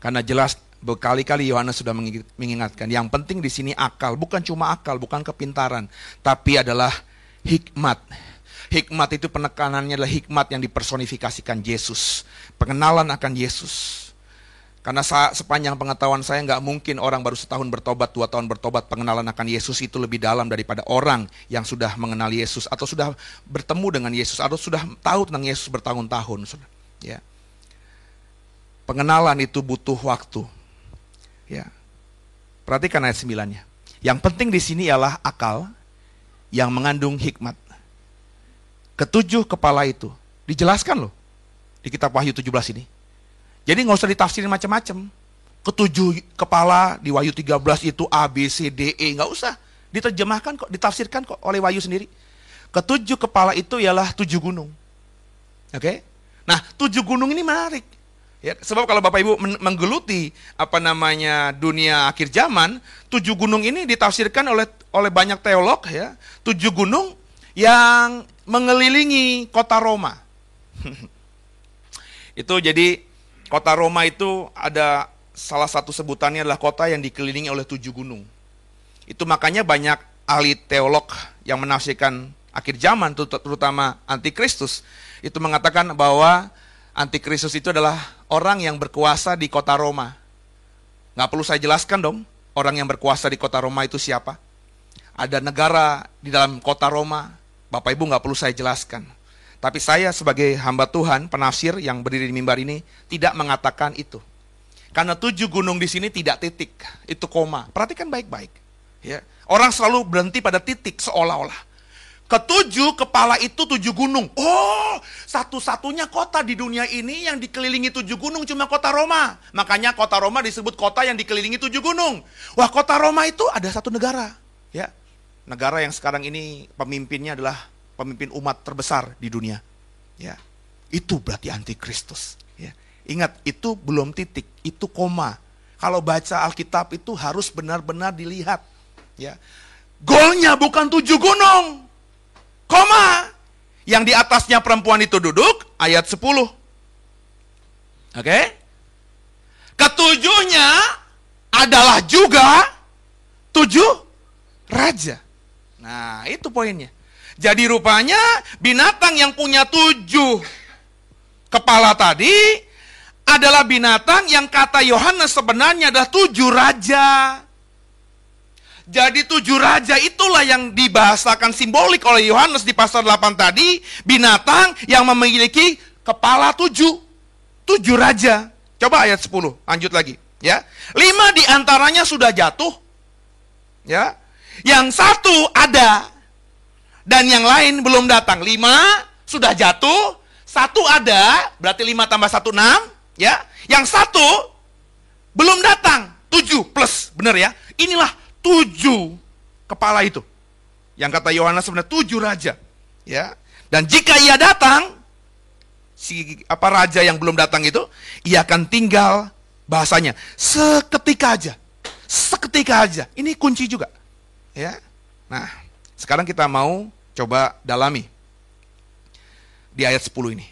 [0.00, 1.92] Karena jelas berkali-kali Yohanes sudah
[2.40, 5.84] mengingatkan, yang penting di sini akal, bukan cuma akal, bukan kepintaran,
[6.24, 6.90] tapi adalah
[7.44, 8.00] hikmat.
[8.70, 12.22] Hikmat itu penekanannya adalah hikmat yang dipersonifikasikan Yesus,
[12.54, 14.06] pengenalan akan Yesus.
[14.80, 15.04] Karena
[15.34, 19.76] sepanjang pengetahuan saya nggak mungkin orang baru setahun bertobat, dua tahun bertobat, pengenalan akan Yesus
[19.84, 23.12] itu lebih dalam daripada orang yang sudah mengenal Yesus atau sudah
[23.44, 26.56] bertemu dengan Yesus atau sudah tahu tentang Yesus bertahun-tahun.
[27.04, 27.20] Ya.
[28.88, 30.48] Pengenalan itu butuh waktu.
[31.44, 31.68] Ya.
[32.64, 33.68] Perhatikan ayat 9-nya.
[34.00, 35.68] Yang penting di sini ialah akal
[36.48, 37.52] yang mengandung hikmat.
[39.00, 40.12] Ketujuh kepala itu
[40.44, 41.12] dijelaskan loh
[41.80, 42.44] di kitab Wahyu 17
[42.76, 42.84] ini
[43.68, 45.08] jadi nggak usah ditafsirin macam-macam.
[45.60, 49.12] Ketujuh kepala di Wahyu 13 itu A, B, C, D, E.
[49.12, 49.54] Nggak usah.
[49.92, 52.08] Diterjemahkan kok, ditafsirkan kok oleh Wahyu sendiri.
[52.74, 54.70] Ketujuh kepala itu ialah tujuh gunung.
[55.70, 55.78] Oke?
[55.78, 55.96] Okay?
[56.48, 57.84] Nah, tujuh gunung ini menarik.
[58.40, 62.80] Ya, sebab kalau Bapak Ibu menggeluti apa namanya dunia akhir zaman,
[63.12, 64.64] tujuh gunung ini ditafsirkan oleh
[64.96, 66.16] oleh banyak teolog ya.
[66.40, 67.12] Tujuh gunung
[67.52, 70.18] yang mengelilingi kota Roma.
[72.40, 73.06] itu jadi
[73.50, 78.22] Kota Roma itu ada salah satu sebutannya adalah kota yang dikelilingi oleh tujuh gunung.
[79.10, 81.10] Itu makanya banyak ahli teolog
[81.42, 84.86] yang menafsirkan akhir zaman, terutama antikristus,
[85.18, 86.46] itu mengatakan bahwa
[86.94, 87.98] antikristus itu adalah
[88.30, 90.14] orang yang berkuasa di kota Roma.
[91.18, 92.22] Nggak perlu saya jelaskan dong,
[92.54, 94.38] orang yang berkuasa di kota Roma itu siapa?
[95.18, 97.34] Ada negara di dalam kota Roma,
[97.70, 99.06] Bapak Ibu nggak perlu saya jelaskan.
[99.62, 104.18] Tapi saya sebagai hamba Tuhan, penafsir yang berdiri di mimbar ini, tidak mengatakan itu.
[104.90, 106.74] Karena tujuh gunung di sini tidak titik,
[107.06, 107.70] itu koma.
[107.70, 108.50] Perhatikan baik-baik.
[109.06, 109.22] Ya.
[109.46, 111.70] Orang selalu berhenti pada titik seolah-olah.
[112.30, 114.30] Ketujuh kepala itu tujuh gunung.
[114.38, 114.94] Oh,
[115.26, 119.34] satu-satunya kota di dunia ini yang dikelilingi tujuh gunung cuma kota Roma.
[119.50, 122.22] Makanya kota Roma disebut kota yang dikelilingi tujuh gunung.
[122.54, 124.30] Wah, kota Roma itu ada satu negara.
[124.70, 124.94] Ya,
[125.50, 127.58] negara yang sekarang ini pemimpinnya adalah
[127.98, 129.58] pemimpin umat terbesar di dunia.
[130.14, 130.38] Ya.
[130.94, 132.38] Itu berarti antikristus.
[132.54, 132.70] Ya.
[133.10, 135.34] Ingat, itu belum titik, itu koma.
[135.82, 138.62] Kalau baca Alkitab itu harus benar-benar dilihat.
[139.18, 139.34] Ya.
[139.98, 141.82] Golnya bukan tujuh gunung.
[142.70, 143.34] Koma.
[143.82, 146.14] Yang di atasnya perempuan itu duduk, ayat 10.
[146.14, 146.46] Oke?
[148.14, 148.44] Okay?
[149.74, 150.68] Ketujuhnya
[151.50, 152.68] adalah juga
[153.50, 154.06] tujuh
[154.68, 155.18] raja.
[155.80, 156.92] Nah, itu poinnya.
[157.40, 158.20] Jadi rupanya
[158.60, 160.44] binatang yang punya tujuh
[161.48, 162.32] kepala tadi
[163.24, 167.40] adalah binatang yang kata Yohanes sebenarnya adalah tujuh raja.
[168.90, 173.78] Jadi tujuh raja itulah yang dibahasakan simbolik oleh Yohanes di pasal 8 tadi.
[174.02, 176.98] Binatang yang memiliki kepala tujuh.
[177.64, 178.50] Tujuh raja.
[178.82, 179.30] Coba ayat 10,
[179.62, 180.18] lanjut lagi.
[180.42, 180.60] ya
[180.98, 182.74] Lima di antaranya sudah jatuh.
[183.88, 184.19] ya
[184.62, 186.10] Yang satu ada
[187.06, 188.44] dan yang lain belum datang.
[188.44, 193.40] Lima sudah jatuh, satu ada, berarti lima tambah satu enam, ya.
[193.70, 194.26] Yang satu
[195.34, 197.50] belum datang, tujuh plus, benar ya.
[197.78, 198.10] Inilah
[198.42, 199.14] tujuh
[199.70, 200.20] kepala itu.
[200.98, 202.52] Yang kata Yohanes sebenarnya tujuh raja,
[203.06, 203.38] ya.
[203.70, 204.98] Dan jika ia datang,
[205.94, 207.86] si apa raja yang belum datang itu,
[208.26, 209.30] ia akan tinggal
[209.70, 211.54] bahasanya seketika aja.
[212.10, 213.06] Seketika aja.
[213.14, 213.86] Ini kunci juga.
[214.54, 214.78] Ya.
[215.30, 215.46] Nah,
[215.94, 218.08] sekarang kita mau coba dalami
[219.70, 220.46] di ayat 10 ini.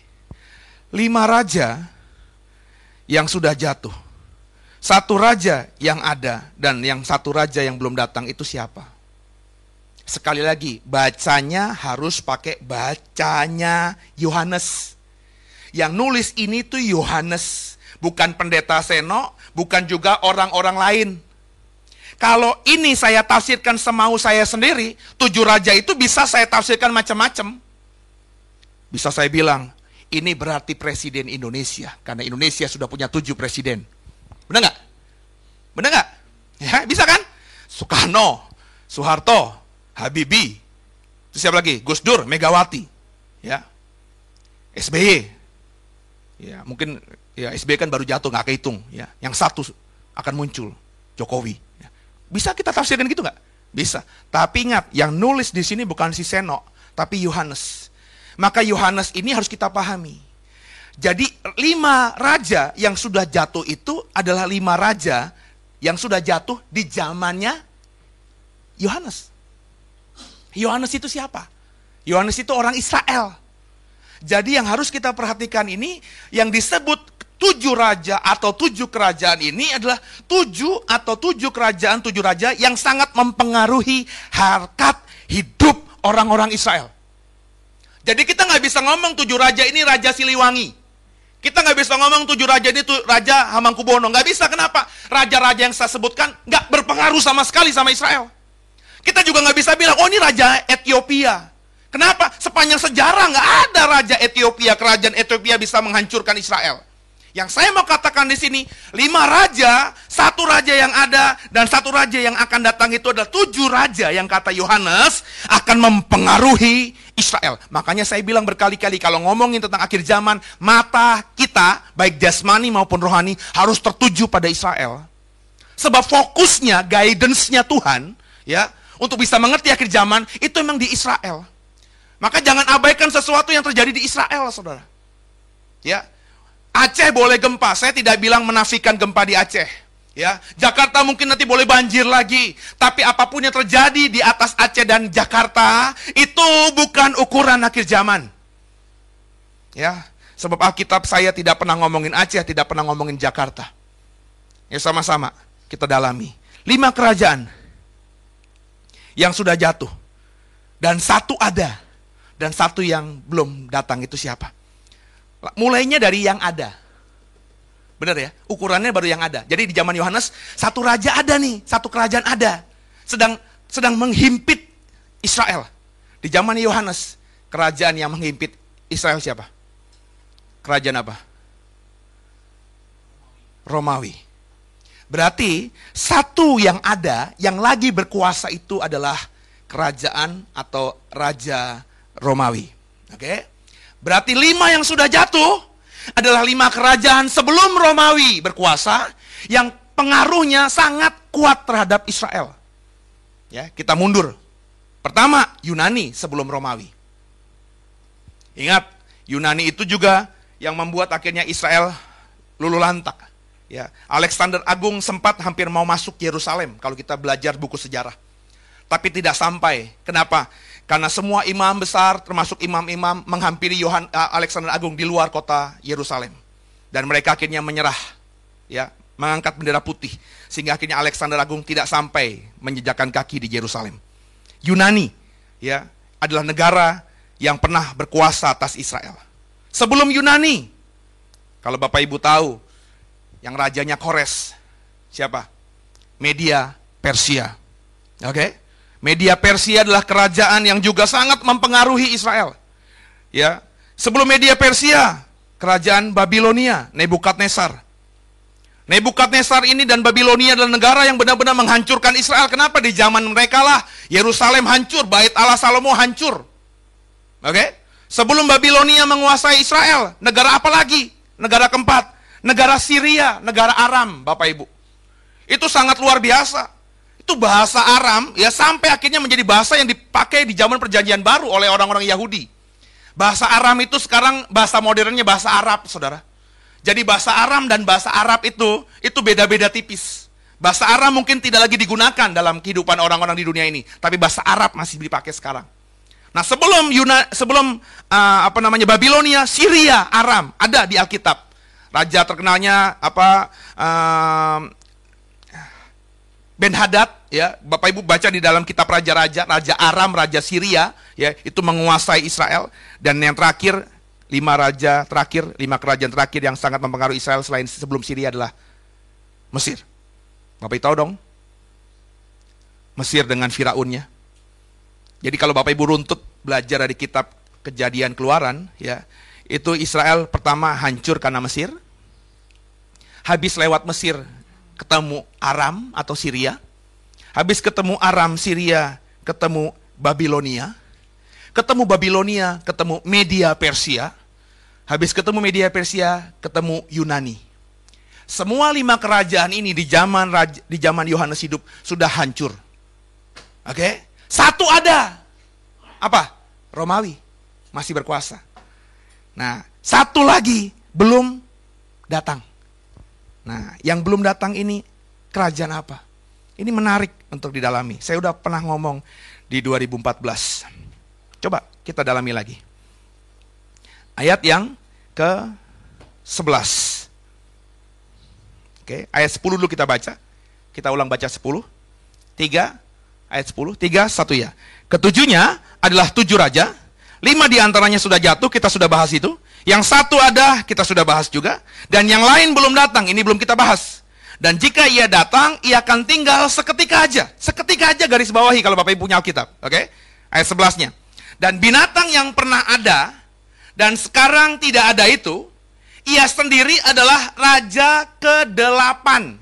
[0.95, 1.85] Lima raja
[3.09, 3.93] yang sudah jatuh.
[4.79, 8.87] Satu raja yang ada dan yang satu raja yang belum datang itu siapa?
[10.09, 14.97] Sekali lagi, bacanya harus pakai bacanya Yohanes.
[15.75, 21.09] Yang nulis ini tuh Yohanes, bukan pendeta Seno, bukan juga orang-orang lain.
[22.19, 27.63] Kalau ini saya tafsirkan semau saya sendiri, tujuh raja itu bisa saya tafsirkan macam-macam.
[28.91, 29.71] Bisa saya bilang,
[30.11, 33.87] ini berarti presiden Indonesia, karena Indonesia sudah punya tujuh presiden.
[34.51, 34.77] Benar nggak?
[35.79, 36.09] Benar nggak?
[36.59, 37.23] Ya, bisa kan?
[37.71, 38.51] Soekarno,
[38.91, 39.55] Soeharto,
[39.95, 40.59] Habibie,
[41.31, 41.87] itu siapa lagi?
[41.87, 42.83] Gus Dur, Megawati,
[43.47, 43.63] ya,
[44.75, 45.23] SBY,
[46.43, 46.99] ya mungkin
[47.39, 49.63] ya SBY kan baru jatuh nggak kehitung, ya, yang satu
[50.19, 50.75] akan muncul
[51.15, 51.68] Jokowi.
[52.29, 53.39] Bisa kita tafsirkan gitu nggak?
[53.73, 54.05] Bisa.
[54.29, 56.65] Tapi ingat, yang nulis di sini bukan si Seno,
[56.97, 57.93] tapi Yohanes.
[58.39, 60.21] Maka Yohanes ini harus kita pahami.
[60.99, 65.31] Jadi lima raja yang sudah jatuh itu adalah lima raja
[65.79, 67.55] yang sudah jatuh di zamannya
[68.83, 69.31] Yohanes.
[70.59, 71.47] Yohanes itu siapa?
[72.03, 73.37] Yohanes itu orang Israel.
[74.19, 76.03] Jadi yang harus kita perhatikan ini,
[76.35, 76.99] yang disebut
[77.39, 79.97] tujuh raja atau tujuh kerajaan ini adalah
[80.27, 84.99] tujuh atau tujuh kerajaan, tujuh raja yang sangat mempengaruhi harkat
[85.31, 86.91] hidup orang-orang Israel.
[88.03, 90.75] Jadi kita nggak bisa ngomong tujuh raja ini raja Siliwangi.
[91.39, 94.11] Kita nggak bisa ngomong tujuh raja ini tuh raja Hamangkubono.
[94.11, 94.91] Nggak bisa, kenapa?
[95.07, 98.27] Raja-raja yang saya sebutkan nggak berpengaruh sama sekali sama Israel.
[99.07, 101.47] Kita juga nggak bisa bilang, oh ini raja Ethiopia.
[101.89, 102.35] Kenapa?
[102.37, 106.88] Sepanjang sejarah nggak ada raja Ethiopia, kerajaan Ethiopia bisa menghancurkan Israel.
[107.39, 108.67] Yang saya mau katakan di sini,
[108.99, 113.71] lima raja, satu raja yang ada, dan satu raja yang akan datang itu adalah tujuh
[113.71, 117.63] raja yang kata Yohanes akan mempengaruhi Israel.
[117.71, 123.39] Makanya saya bilang berkali-kali kalau ngomongin tentang akhir zaman, mata kita, baik jasmani maupun rohani,
[123.55, 125.07] harus tertuju pada Israel.
[125.79, 128.67] Sebab fokusnya, guidance-nya Tuhan, ya
[128.99, 131.47] untuk bisa mengerti akhir zaman itu memang di Israel.
[132.19, 134.83] Maka jangan abaikan sesuatu yang terjadi di Israel, saudara.
[135.87, 136.03] Ya,
[136.79, 137.75] Aceh boleh gempa.
[137.75, 139.67] Saya tidak bilang menafikan gempa di Aceh.
[140.19, 142.55] Ya, Jakarta mungkin nanti boleh banjir lagi.
[142.79, 148.31] Tapi apa pun yang terjadi di atas Aceh dan Jakarta itu bukan ukuran akhir zaman.
[149.75, 153.71] Ya, sebab Alkitab saya tidak pernah ngomongin Aceh, tidak pernah ngomongin Jakarta.
[154.71, 155.35] Ya sama-sama
[155.71, 156.35] kita dalami.
[156.67, 157.47] Lima kerajaan
[159.19, 159.91] yang sudah jatuh.
[160.79, 161.79] Dan satu ada.
[162.39, 164.55] Dan satu yang belum datang itu siapa?
[165.55, 166.75] Mulainya dari yang ada.
[167.99, 168.31] Benar ya?
[168.47, 169.43] Ukurannya baru yang ada.
[169.47, 172.63] Jadi di zaman Yohanes, satu raja ada nih, satu kerajaan ada.
[173.03, 174.71] Sedang sedang menghimpit
[175.23, 175.67] Israel.
[176.19, 177.19] Di zaman Yohanes,
[177.51, 178.55] kerajaan yang menghimpit
[178.91, 179.47] Israel siapa?
[180.63, 181.17] Kerajaan apa?
[183.69, 184.17] Romawi.
[185.09, 189.17] Berarti satu yang ada, yang lagi berkuasa itu adalah
[189.69, 191.85] kerajaan atau raja
[192.17, 192.69] Romawi.
[193.13, 193.58] Oke?
[193.99, 195.63] Berarti lima yang sudah jatuh
[196.15, 199.11] adalah lima kerajaan sebelum Romawi berkuasa
[199.51, 202.55] yang pengaruhnya sangat kuat terhadap Israel.
[203.51, 204.37] Ya, kita mundur.
[205.03, 206.91] Pertama, Yunani sebelum Romawi.
[208.59, 208.87] Ingat,
[209.27, 211.95] Yunani itu juga yang membuat akhirnya Israel
[212.59, 213.15] lulu lantak.
[213.69, 218.17] Ya, Alexander Agung sempat hampir mau masuk Yerusalem kalau kita belajar buku sejarah.
[218.89, 219.93] Tapi tidak sampai.
[220.03, 220.49] Kenapa?
[220.89, 226.33] Karena semua imam besar termasuk imam-imam menghampiri Yohan uh, Alexander Agung di luar kota Yerusalem.
[226.89, 227.97] Dan mereka akhirnya menyerah.
[228.73, 230.15] Ya, mengangkat bendera putih
[230.47, 233.99] sehingga akhirnya Alexander Agung tidak sampai menjejakkan kaki di Yerusalem.
[234.65, 235.11] Yunani
[235.61, 235.85] ya
[236.23, 237.03] adalah negara
[237.37, 239.19] yang pernah berkuasa atas Israel.
[239.75, 240.71] Sebelum Yunani,
[241.61, 242.59] kalau Bapak Ibu tahu,
[243.43, 244.55] yang rajanya Kores.
[245.11, 245.47] Siapa?
[246.19, 247.55] Media Persia.
[248.23, 248.35] Oke?
[248.35, 248.51] Okay?
[248.99, 252.59] Media Persia adalah kerajaan yang juga sangat mempengaruhi Israel.
[253.31, 253.63] Ya.
[253.95, 255.23] Sebelum media Persia,
[255.59, 257.83] kerajaan Babilonia, Nebukadnezar.
[258.89, 262.49] Nebukadnezar ini dan Babilonia adalah negara yang benar-benar menghancurkan Israel.
[262.49, 262.81] Kenapa?
[262.81, 266.41] Di zaman mereka lah Yerusalem hancur, bait Allah Salomo hancur.
[267.45, 267.53] Oke?
[267.53, 267.69] Okay?
[268.09, 271.13] Sebelum Babilonia menguasai Israel, negara apa lagi?
[271.37, 272.09] Negara keempat,
[272.41, 274.65] negara Syria, negara Aram, Bapak Ibu.
[275.45, 276.78] Itu sangat luar biasa.
[277.29, 281.69] Itu bahasa Aram ya sampai akhirnya menjadi bahasa yang dipakai di zaman perjanjian baru oleh
[281.69, 282.49] orang-orang Yahudi.
[283.13, 286.25] Bahasa Aram itu sekarang bahasa modernnya bahasa Arab, saudara.
[286.81, 290.33] Jadi bahasa Aram dan bahasa Arab itu itu beda-beda tipis.
[290.57, 294.73] Bahasa Aram mungkin tidak lagi digunakan dalam kehidupan orang-orang di dunia ini, tapi bahasa Arab
[294.73, 295.69] masih dipakai sekarang.
[296.33, 297.77] Nah, sebelum Yuna, sebelum
[298.09, 301.45] uh, apa namanya Babilonia, Syria, Aram ada di Alkitab.
[301.93, 304.65] Raja terkenalnya apa uh,
[306.57, 311.33] Ben Hadad ya, Bapak Ibu baca di dalam kitab raja-raja, Raja Aram, Raja Syria ya,
[311.45, 313.85] itu menguasai Israel dan yang terakhir
[314.29, 318.53] lima raja terakhir, lima kerajaan terakhir yang sangat mempengaruhi Israel selain sebelum Syria adalah
[319.49, 319.81] Mesir.
[320.61, 321.13] Bapak Ibu tahu dong?
[322.99, 324.05] Mesir dengan Firaunnya.
[325.25, 327.33] Jadi kalau Bapak Ibu runtut belajar dari kitab
[327.65, 329.03] Kejadian Keluaran ya,
[329.49, 331.73] itu Israel pertama hancur karena Mesir.
[333.25, 334.17] Habis lewat Mesir
[334.79, 336.61] ketemu Aram atau Syria.
[337.37, 340.73] Habis ketemu Aram, Syria, ketemu Babilonia.
[341.53, 344.15] Ketemu Babilonia, ketemu Media Persia.
[344.89, 347.37] Habis ketemu Media Persia, ketemu Yunani.
[348.29, 350.29] Semua lima kerajaan ini di zaman
[350.69, 352.53] di zaman Yohanes hidup sudah hancur.
[353.65, 353.73] Oke?
[353.73, 353.93] Okay?
[354.29, 355.17] Satu ada.
[355.97, 356.37] Apa?
[356.69, 357.17] Romawi
[357.73, 358.41] masih berkuasa.
[359.33, 361.41] Nah, satu lagi belum
[362.05, 362.45] datang.
[363.49, 364.85] Nah, yang belum datang ini
[365.33, 366.05] kerajaan apa?
[366.61, 368.01] Ini menarik untuk didalami.
[368.01, 369.01] Saya udah pernah ngomong
[369.49, 370.65] di 2014.
[371.41, 372.57] Coba kita dalami lagi.
[374.19, 374.75] Ayat yang
[375.15, 375.31] ke
[376.27, 377.09] 11.
[378.83, 380.17] Oke, ayat 10 dulu kita baca.
[380.73, 381.39] Kita ulang baca 10.
[382.37, 382.77] 3,
[383.29, 383.77] ayat 10.
[383.77, 384.51] 3, 1 ya.
[384.89, 386.73] Ketujuhnya adalah tujuh raja.
[387.19, 389.35] Lima di antaranya sudah jatuh, kita sudah bahas itu.
[389.67, 391.61] Yang satu ada, kita sudah bahas juga.
[391.91, 394.01] Dan yang lain belum datang, ini belum kita bahas.
[394.39, 397.27] Dan jika ia datang, ia akan tinggal seketika aja.
[397.35, 399.51] Seketika aja garis bawahi kalau Bapak Ibu punya Alkitab.
[399.59, 399.75] Oke?
[399.75, 399.85] Okay?
[400.31, 400.91] Ayat 11-nya.
[401.39, 403.15] Dan binatang yang pernah ada,
[403.75, 405.47] dan sekarang tidak ada itu,
[406.07, 409.39] ia sendiri adalah raja ke-8.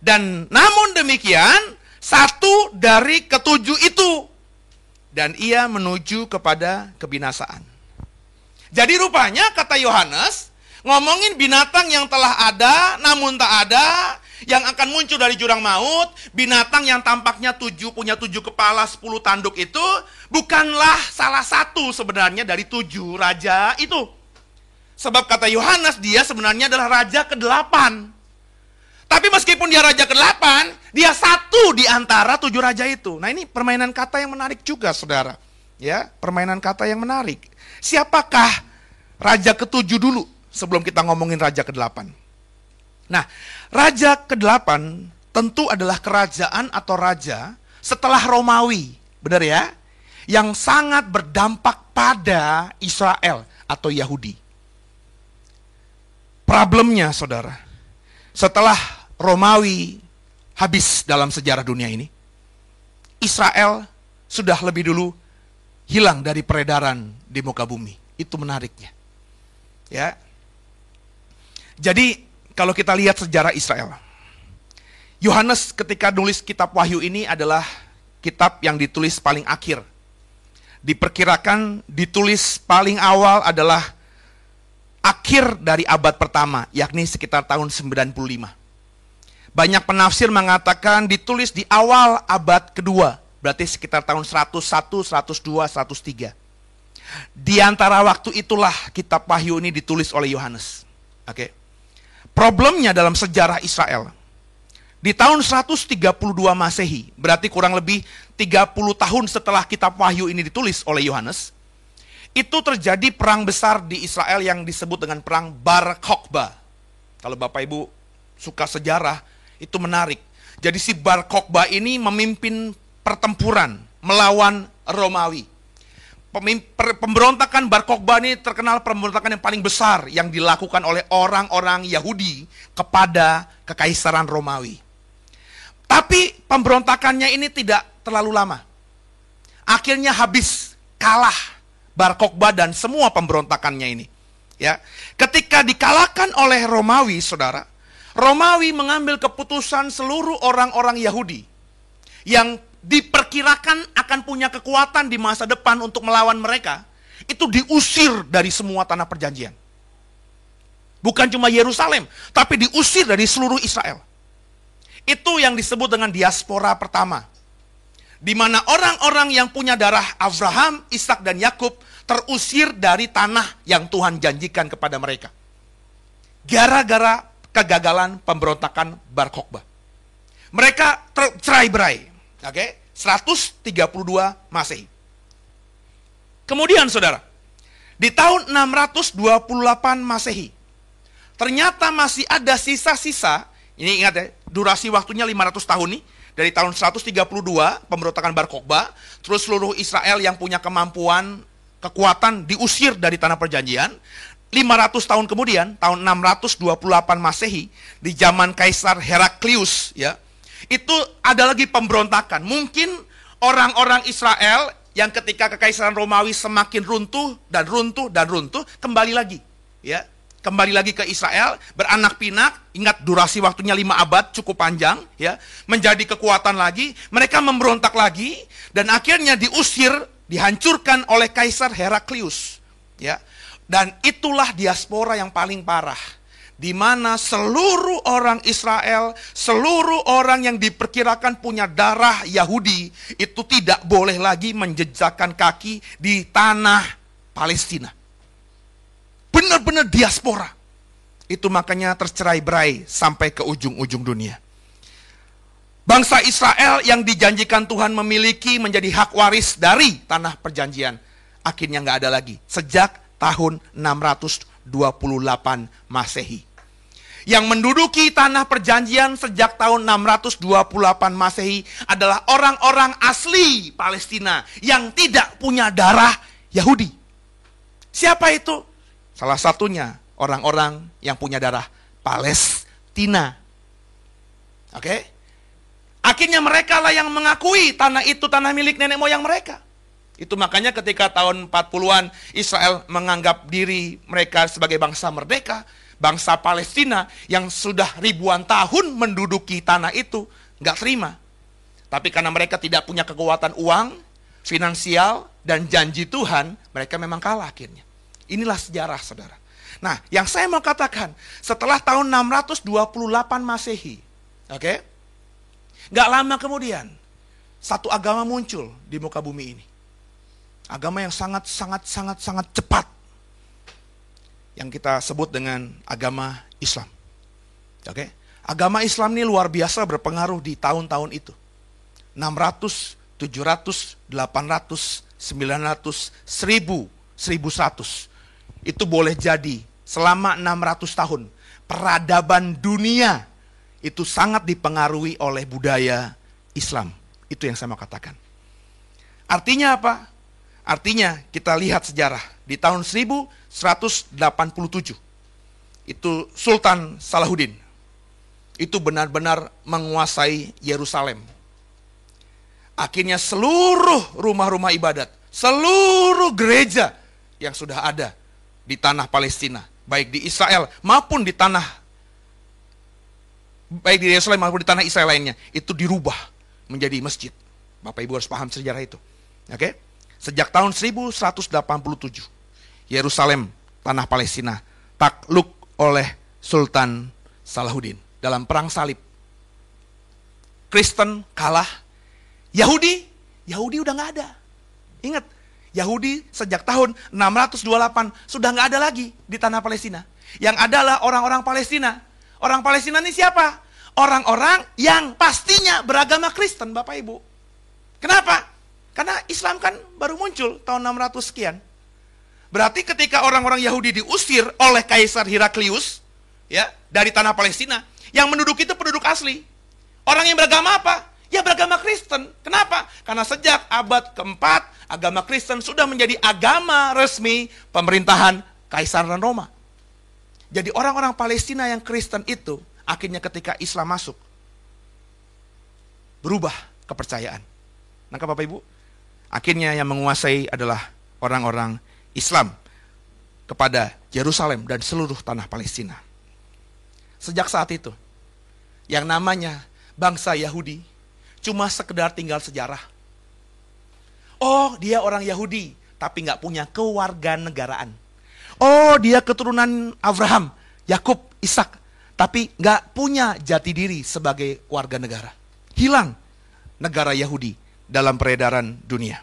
[0.00, 4.28] Dan namun demikian, satu dari ketujuh itu.
[5.12, 7.64] Dan ia menuju kepada kebinasaan.
[8.70, 10.49] Jadi rupanya kata Yohanes,
[10.84, 14.16] ngomongin binatang yang telah ada namun tak ada,
[14.48, 19.56] yang akan muncul dari jurang maut, binatang yang tampaknya tujuh, punya tujuh kepala, sepuluh tanduk
[19.60, 19.84] itu,
[20.32, 24.08] bukanlah salah satu sebenarnya dari tujuh raja itu.
[24.96, 27.72] Sebab kata Yohanes, dia sebenarnya adalah raja ke-8.
[29.08, 30.44] Tapi meskipun dia raja ke-8,
[30.92, 33.16] dia satu di antara tujuh raja itu.
[33.16, 35.40] Nah ini permainan kata yang menarik juga saudara.
[35.80, 37.48] Ya, permainan kata yang menarik.
[37.80, 38.52] Siapakah
[39.16, 42.10] raja ketujuh dulu sebelum kita ngomongin raja ke-8?
[43.10, 43.24] Nah,
[43.70, 44.68] raja ke-8
[45.30, 48.94] tentu adalah kerajaan atau raja setelah Romawi.
[49.22, 49.62] Benar ya?
[50.30, 54.38] Yang sangat berdampak pada Israel atau Yahudi.
[56.46, 57.54] Problemnya saudara,
[58.34, 58.78] setelah
[59.14, 60.02] Romawi
[60.58, 62.10] habis dalam sejarah dunia ini,
[63.22, 63.86] Israel
[64.26, 65.14] sudah lebih dulu
[65.90, 67.94] hilang dari peredaran di muka bumi.
[68.18, 68.90] Itu menariknya.
[69.90, 70.14] Ya.
[71.80, 73.96] Jadi kalau kita lihat sejarah Israel,
[75.16, 77.64] Yohanes ketika nulis kitab Wahyu ini adalah
[78.20, 79.80] kitab yang ditulis paling akhir.
[80.84, 83.96] Diperkirakan ditulis paling awal adalah
[85.00, 88.12] akhir dari abad pertama, yakni sekitar tahun 95.
[89.50, 94.60] Banyak penafsir mengatakan ditulis di awal abad kedua, Berarti sekitar tahun 101,
[95.00, 96.36] 102, 103.
[97.32, 100.84] Di antara waktu itulah kitab Wahyu ini ditulis oleh Yohanes.
[101.24, 101.48] Oke.
[101.48, 101.59] Okay.
[102.32, 104.10] Problemnya dalam sejarah Israel.
[105.00, 105.96] Di tahun 132
[106.52, 108.04] Masehi, berarti kurang lebih
[108.36, 111.56] 30 tahun setelah kitab Wahyu ini ditulis oleh Yohanes,
[112.36, 116.54] itu terjadi perang besar di Israel yang disebut dengan perang Bar Kokhba.
[117.18, 117.88] Kalau Bapak Ibu
[118.38, 119.18] suka sejarah,
[119.58, 120.22] itu menarik.
[120.62, 125.49] Jadi si Bar Kokhba ini memimpin pertempuran melawan Romawi.
[126.30, 133.50] Pemberontakan Bar Kokhba ini terkenal pemberontakan yang paling besar yang dilakukan oleh orang-orang Yahudi kepada
[133.66, 134.78] kekaisaran Romawi.
[135.90, 138.62] Tapi pemberontakannya ini tidak terlalu lama.
[139.66, 141.34] Akhirnya habis kalah
[141.98, 144.06] Bar Kokhba dan semua pemberontakannya ini.
[144.54, 144.78] Ya,
[145.18, 147.66] ketika dikalahkan oleh Romawi, saudara,
[148.14, 151.42] Romawi mengambil keputusan seluruh orang-orang Yahudi
[152.22, 156.84] yang diperkirakan akan punya kekuatan di masa depan untuk melawan mereka,
[157.28, 159.52] itu diusir dari semua tanah perjanjian.
[161.00, 164.00] Bukan cuma Yerusalem, tapi diusir dari seluruh Israel.
[165.08, 167.24] Itu yang disebut dengan diaspora pertama.
[168.20, 171.72] Di mana orang-orang yang punya darah Abraham, Ishak dan Yakub
[172.04, 175.32] terusir dari tanah yang Tuhan janjikan kepada mereka.
[176.44, 179.64] Gara-gara kegagalan pemberontakan Bar Kokhba.
[180.52, 182.09] Mereka tercerai-berai.
[182.40, 182.68] Oke, okay?
[182.96, 183.92] 132
[184.48, 184.88] Masehi.
[186.48, 187.20] Kemudian Saudara,
[188.00, 189.16] di tahun 628
[190.00, 190.48] Masehi,
[191.36, 193.44] ternyata masih ada sisa-sisa,
[193.76, 197.12] ini ingat ya, durasi waktunya 500 tahun nih, dari tahun 132
[197.92, 198.88] pemberontakan Bar Kokhba,
[199.20, 201.44] terus seluruh Israel yang punya kemampuan
[201.84, 203.92] kekuatan diusir dari tanah perjanjian.
[204.50, 206.56] 500 tahun kemudian, tahun 628
[207.20, 207.70] Masehi,
[208.02, 210.18] di zaman Kaisar Heraklius, ya,
[210.68, 212.44] itu ada lagi pemberontakan.
[212.44, 212.90] Mungkin
[213.40, 219.38] orang-orang Israel yang ketika kekaisaran Romawi semakin runtuh dan runtuh dan runtuh, kembali lagi,
[219.80, 220.04] ya,
[220.42, 225.38] kembali lagi ke Israel, beranak pinak, ingat durasi waktunya lima abad, cukup panjang, ya,
[225.70, 228.34] menjadi kekuatan lagi, mereka memberontak lagi,
[228.74, 229.92] dan akhirnya diusir
[230.30, 232.62] dihancurkan oleh Kaisar Heraklius.
[233.02, 233.18] Ya.
[233.70, 235.98] Dan itulah diaspora yang paling parah.
[236.60, 244.20] Di mana seluruh orang Israel, seluruh orang yang diperkirakan punya darah Yahudi, itu tidak boleh
[244.20, 246.84] lagi menjejakkan kaki di tanah
[247.32, 247.88] Palestina.
[249.32, 250.52] Benar-benar diaspora.
[251.24, 254.36] Itu makanya tercerai berai sampai ke ujung-ujung dunia.
[255.88, 261.00] Bangsa Israel yang dijanjikan Tuhan memiliki menjadi hak waris dari tanah perjanjian.
[261.40, 262.36] Akhirnya nggak ada lagi.
[262.44, 264.68] Sejak tahun 628
[265.88, 266.49] Masehi.
[267.28, 270.40] Yang menduduki tanah perjanjian sejak tahun 628
[271.12, 276.16] Masehi adalah orang-orang asli Palestina yang tidak punya darah
[276.48, 276.88] Yahudi.
[277.92, 278.64] Siapa itu?
[279.12, 281.66] Salah satunya orang-orang yang punya darah
[282.00, 283.36] Palestina.
[284.72, 284.84] Oke?
[284.84, 285.00] Okay?
[286.00, 289.60] Akhirnya mereka lah yang mengakui tanah itu tanah milik nenek moyang mereka.
[290.16, 295.64] Itu makanya ketika tahun 40-an Israel menganggap diri mereka sebagai bangsa merdeka,
[296.00, 300.24] bangsa Palestina yang sudah ribuan tahun menduduki tanah itu,
[300.58, 301.20] nggak terima.
[301.92, 304.00] Tapi karena mereka tidak punya kekuatan uang,
[304.42, 307.84] finansial, dan janji Tuhan, mereka memang kalah akhirnya.
[308.26, 309.36] Inilah sejarah saudara.
[309.84, 311.12] Nah, yang saya mau katakan,
[311.44, 312.64] setelah tahun 628
[313.42, 313.96] Masehi,
[314.48, 314.76] oke, okay,
[315.90, 316.86] Gak lama kemudian,
[317.58, 319.64] satu agama muncul di muka bumi ini.
[320.70, 322.86] Agama yang sangat, sangat, sangat, sangat cepat.
[324.58, 326.88] Yang kita sebut dengan agama Islam.
[327.86, 328.08] Oke, okay?
[328.44, 331.32] Agama Islam ini luar biasa berpengaruh di tahun-tahun itu.
[332.18, 338.10] 600, 700, 800, 900, 1000, 1100.
[338.66, 341.22] Itu boleh jadi selama 600 tahun
[341.70, 343.22] peradaban dunia
[343.80, 346.18] itu sangat dipengaruhi oleh budaya
[346.52, 346.90] Islam.
[347.30, 348.18] Itu yang saya mau katakan.
[349.30, 350.09] Artinya apa?
[350.70, 354.14] Artinya kita lihat sejarah di tahun 1187
[355.90, 357.50] itu Sultan Salahuddin
[358.54, 361.18] itu benar-benar menguasai Yerusalem.
[362.78, 366.94] Akhirnya seluruh rumah-rumah ibadat, seluruh gereja
[367.42, 368.14] yang sudah ada
[368.62, 371.66] di tanah Palestina, baik di Israel maupun di tanah
[373.82, 376.16] baik di Yerusalem maupun di tanah Israel lainnya, itu dirubah
[376.70, 377.34] menjadi masjid.
[377.82, 379.02] Bapak Ibu harus paham sejarah itu.
[379.50, 379.58] Oke?
[379.58, 379.89] Okay?
[380.20, 381.48] Sejak tahun 1187,
[382.92, 383.48] Yerusalem,
[383.80, 384.60] tanah Palestina,
[385.00, 385.48] takluk
[385.80, 386.04] oleh
[386.44, 387.08] Sultan
[387.40, 389.00] Salahuddin dalam perang salib.
[390.68, 391.66] Kristen kalah,
[392.52, 393.08] Yahudi,
[393.48, 394.28] Yahudi udah nggak ada.
[395.00, 395.24] Ingat,
[395.72, 400.04] Yahudi sejak tahun 628 sudah nggak ada lagi di tanah Palestina.
[400.36, 402.10] Yang adalah orang-orang Palestina
[402.40, 403.60] Orang Palestina ini siapa?
[404.00, 407.20] Orang-orang yang pastinya beragama Kristen, Bapak Ibu.
[408.00, 408.48] Kenapa?
[408.92, 411.56] Karena Islam kan baru muncul tahun 600 sekian.
[412.50, 416.02] Berarti ketika orang-orang Yahudi diusir oleh Kaisar Heraklius
[416.50, 419.46] ya dari tanah Palestina, yang menduduki itu penduduk asli.
[420.02, 421.06] Orang yang beragama apa?
[421.30, 422.26] Ya beragama Kristen.
[422.42, 422.90] Kenapa?
[423.06, 429.46] Karena sejak abad keempat, agama Kristen sudah menjadi agama resmi pemerintahan Kaisaran Roma.
[430.50, 434.18] Jadi orang-orang Palestina yang Kristen itu akhirnya ketika Islam masuk
[436.18, 436.52] berubah
[436.90, 437.38] kepercayaan.
[438.10, 438.58] Nangkap Bapak Ibu?
[439.30, 440.90] Akhirnya yang menguasai adalah
[441.22, 441.78] orang-orang
[442.12, 442.50] Islam
[443.46, 445.94] kepada Yerusalem dan seluruh tanah Palestina.
[447.22, 447.94] Sejak saat itu,
[448.90, 449.62] yang namanya
[449.94, 450.82] bangsa Yahudi
[451.38, 452.80] cuma sekedar tinggal sejarah.
[454.42, 457.92] Oh, dia orang Yahudi, tapi nggak punya kewarganegaraan.
[458.60, 460.52] Oh dia keturunan Abraham,
[460.88, 461.76] Yakub, Ishak,
[462.16, 465.32] tapi nggak punya jati diri sebagai warga negara.
[465.76, 466.16] Hilang
[466.80, 467.56] negara Yahudi
[467.90, 469.18] dalam peredaran dunia.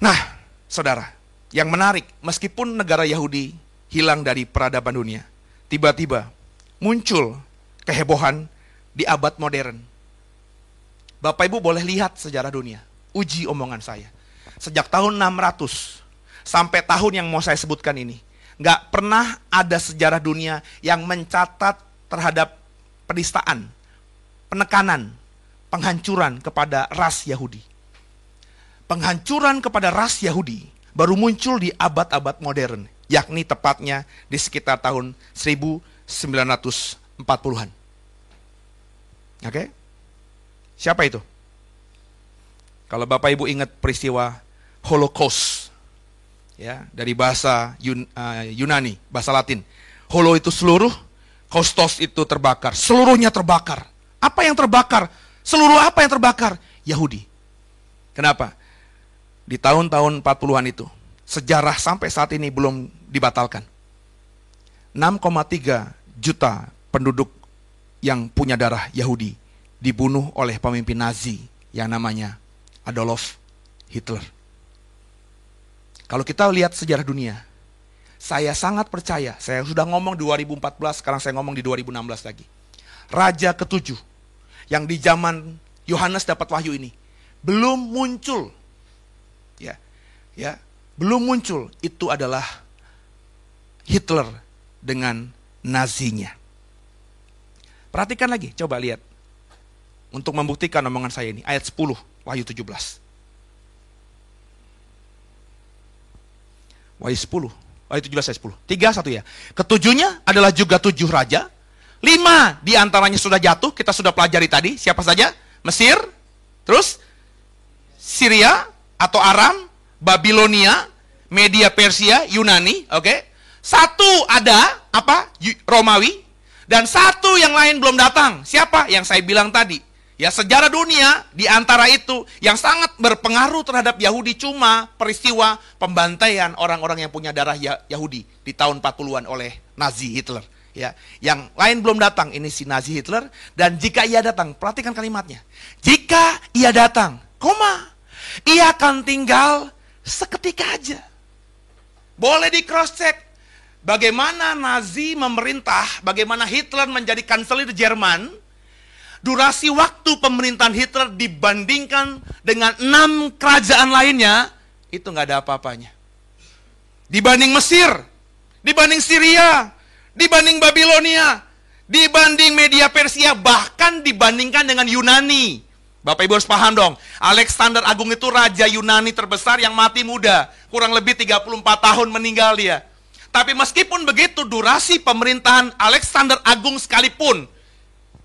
[0.00, 0.16] Nah,
[0.64, 1.12] saudara,
[1.52, 3.52] yang menarik, meskipun negara Yahudi
[3.92, 5.22] hilang dari peradaban dunia,
[5.68, 6.32] tiba-tiba
[6.80, 7.36] muncul
[7.84, 8.48] kehebohan
[8.96, 9.78] di abad modern.
[11.20, 12.80] Bapak Ibu boleh lihat sejarah dunia,
[13.12, 14.08] uji omongan saya.
[14.60, 16.00] Sejak tahun 600
[16.44, 18.20] sampai tahun yang mau saya sebutkan ini,
[18.60, 21.80] nggak pernah ada sejarah dunia yang mencatat
[22.12, 22.60] terhadap
[23.08, 23.68] penistaan,
[24.52, 25.16] penekanan,
[25.74, 27.58] penghancuran kepada ras Yahudi.
[28.86, 37.68] Penghancuran kepada ras Yahudi baru muncul di abad-abad modern, yakni tepatnya di sekitar tahun 1940-an.
[39.50, 39.62] Oke?
[40.78, 41.18] Siapa itu?
[42.86, 44.38] Kalau Bapak Ibu ingat peristiwa
[44.86, 45.74] Holocaust,
[46.54, 49.58] ya dari bahasa Yun, uh, Yunani, bahasa Latin.
[50.06, 50.94] Holo itu seluruh,
[51.50, 53.90] Kostos itu terbakar, seluruhnya terbakar.
[54.22, 55.10] Apa yang terbakar?
[55.44, 56.56] Seluruh apa yang terbakar?
[56.88, 57.28] Yahudi.
[58.16, 58.56] Kenapa?
[59.44, 60.88] Di tahun-tahun 40-an itu,
[61.28, 63.60] sejarah sampai saat ini belum dibatalkan.
[64.96, 67.28] 6,3 juta penduduk
[68.00, 69.36] yang punya darah Yahudi
[69.82, 71.44] dibunuh oleh pemimpin Nazi
[71.76, 72.40] yang namanya
[72.86, 73.36] Adolf
[73.92, 74.22] Hitler.
[76.08, 77.42] Kalau kita lihat sejarah dunia,
[78.16, 82.46] saya sangat percaya, saya sudah ngomong 2014, sekarang saya ngomong di 2016 lagi.
[83.12, 84.13] Raja ketujuh
[84.68, 87.04] yang di zaman Yohanes dapat wahyu ini
[87.44, 88.48] belum muncul.
[89.60, 89.76] Ya.
[90.34, 90.56] Ya,
[90.96, 91.68] belum muncul.
[91.84, 92.42] Itu adalah
[93.84, 94.24] Hitler
[94.80, 95.28] dengan
[95.60, 96.32] Nazinya.
[97.92, 98.98] Perhatikan lagi, coba lihat.
[100.10, 101.94] Untuk membuktikan omongan saya ini, ayat 10,
[102.24, 102.64] Wahyu 17.
[107.02, 107.50] Wahyu 10,
[107.90, 108.54] Wahyu 17 ayat 10.
[108.66, 109.22] Tiga satu ya.
[109.54, 111.50] Ketujuhnya adalah juga tujuh raja,
[112.02, 114.70] Lima di antaranya sudah jatuh, kita sudah pelajari tadi.
[114.74, 115.30] Siapa saja?
[115.64, 115.96] Mesir,
[116.66, 117.00] terus
[117.96, 118.68] Syria
[119.00, 120.88] atau Aram, Babilonia,
[121.32, 123.00] Media Persia, Yunani, oke?
[123.00, 123.18] Okay?
[123.64, 125.32] Satu ada apa?
[125.64, 126.20] Romawi
[126.68, 128.44] dan satu yang lain belum datang.
[128.44, 128.92] Siapa?
[128.92, 129.80] Yang saya bilang tadi.
[130.14, 137.02] Ya sejarah dunia di antara itu yang sangat berpengaruh terhadap Yahudi cuma peristiwa pembantaian orang-orang
[137.02, 137.58] yang punya darah
[137.90, 142.98] Yahudi di tahun 40-an oleh Nazi Hitler ya yang lain belum datang ini si Nazi
[142.98, 145.40] Hitler dan jika ia datang perhatikan kalimatnya.
[145.80, 147.94] Jika ia datang koma
[148.42, 149.70] ia akan tinggal
[150.02, 151.00] seketika aja.
[152.18, 153.16] Boleh di cross check
[153.86, 158.28] bagaimana Nazi memerintah bagaimana Hitler menjadi kanselir Jerman
[159.24, 164.52] durasi waktu pemerintahan Hitler dibandingkan dengan enam kerajaan lainnya
[164.92, 165.94] itu nggak ada apa-apanya.
[167.08, 168.14] Dibanding Mesir
[168.64, 169.73] dibanding Syria
[170.14, 171.42] dibanding Babilonia,
[171.90, 175.60] dibanding media Persia, bahkan dibandingkan dengan Yunani.
[176.04, 180.92] Bapak Ibu harus paham dong, Alexander Agung itu raja Yunani terbesar yang mati muda, kurang
[180.92, 182.84] lebih 34 tahun meninggal dia.
[183.32, 187.48] Tapi meskipun begitu, durasi pemerintahan Alexander Agung sekalipun,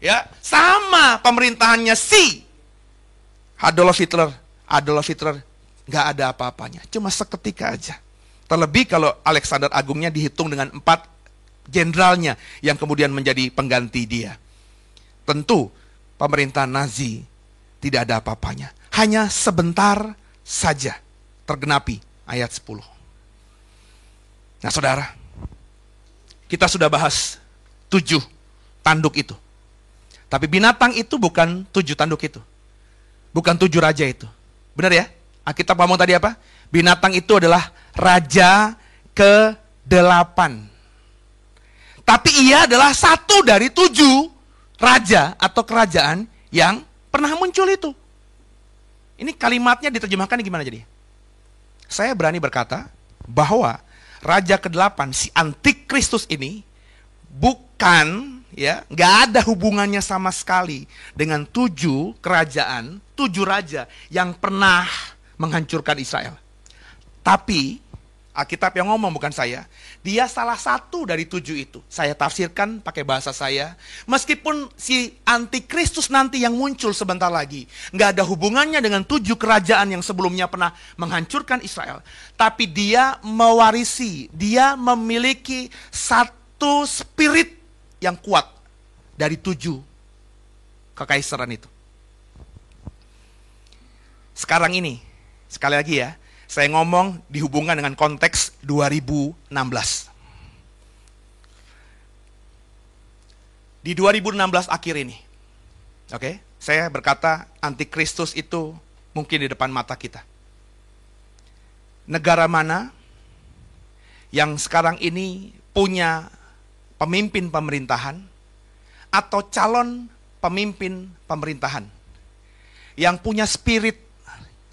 [0.04, 2.44] ya sama pemerintahannya si
[3.58, 4.30] Adolf Hitler.
[4.70, 5.40] Adolf Hitler
[5.88, 7.96] nggak ada apa-apanya, cuma seketika aja.
[8.46, 11.06] Terlebih kalau Alexander Agungnya dihitung dengan empat
[11.70, 14.36] jenderalnya yang kemudian menjadi pengganti dia.
[15.24, 15.70] Tentu
[16.18, 17.22] pemerintah Nazi
[17.80, 18.74] tidak ada apa-apanya.
[18.98, 20.98] Hanya sebentar saja
[21.46, 22.82] tergenapi ayat 10.
[24.60, 25.14] Nah saudara,
[26.50, 27.40] kita sudah bahas
[27.88, 28.20] tujuh
[28.84, 29.38] tanduk itu.
[30.30, 32.42] Tapi binatang itu bukan tujuh tanduk itu.
[33.34, 34.26] Bukan tujuh raja itu.
[34.78, 35.06] Benar ya?
[35.50, 36.38] Kita ngomong tadi apa?
[36.70, 38.78] Binatang itu adalah raja
[39.18, 40.69] ke delapan.
[42.10, 44.26] Tapi ia adalah satu dari tujuh
[44.82, 46.82] raja atau kerajaan yang
[47.14, 47.94] pernah muncul itu.
[49.22, 50.82] Ini kalimatnya diterjemahkan gimana jadi?
[51.86, 52.90] Saya berani berkata
[53.30, 53.78] bahwa
[54.26, 56.66] raja ke-8 si antikristus ini
[57.30, 64.90] bukan ya nggak ada hubungannya sama sekali dengan tujuh kerajaan, tujuh raja yang pernah
[65.38, 66.34] menghancurkan Israel.
[67.22, 67.78] Tapi
[68.40, 69.68] Alkitab yang ngomong bukan saya.
[70.00, 71.84] Dia salah satu dari tujuh itu.
[71.92, 73.76] Saya tafsirkan pakai bahasa saya.
[74.08, 77.68] Meskipun si antikristus nanti yang muncul sebentar lagi.
[77.92, 82.00] Nggak ada hubungannya dengan tujuh kerajaan yang sebelumnya pernah menghancurkan Israel.
[82.40, 87.60] Tapi dia mewarisi, dia memiliki satu spirit
[88.00, 88.48] yang kuat
[89.20, 89.84] dari tujuh
[90.96, 91.68] kekaisaran itu.
[94.32, 95.04] Sekarang ini,
[95.52, 96.16] sekali lagi ya,
[96.50, 99.54] saya ngomong dihubungkan dengan konteks 2016.
[103.86, 105.16] Di 2016 akhir ini,
[106.10, 108.74] oke, okay, saya berkata antikristus itu
[109.14, 110.26] mungkin di depan mata kita.
[112.10, 112.90] negara mana
[114.34, 116.26] yang sekarang ini punya
[116.98, 118.18] pemimpin pemerintahan
[119.14, 120.10] atau calon
[120.42, 121.86] pemimpin pemerintahan
[122.98, 124.02] yang punya spirit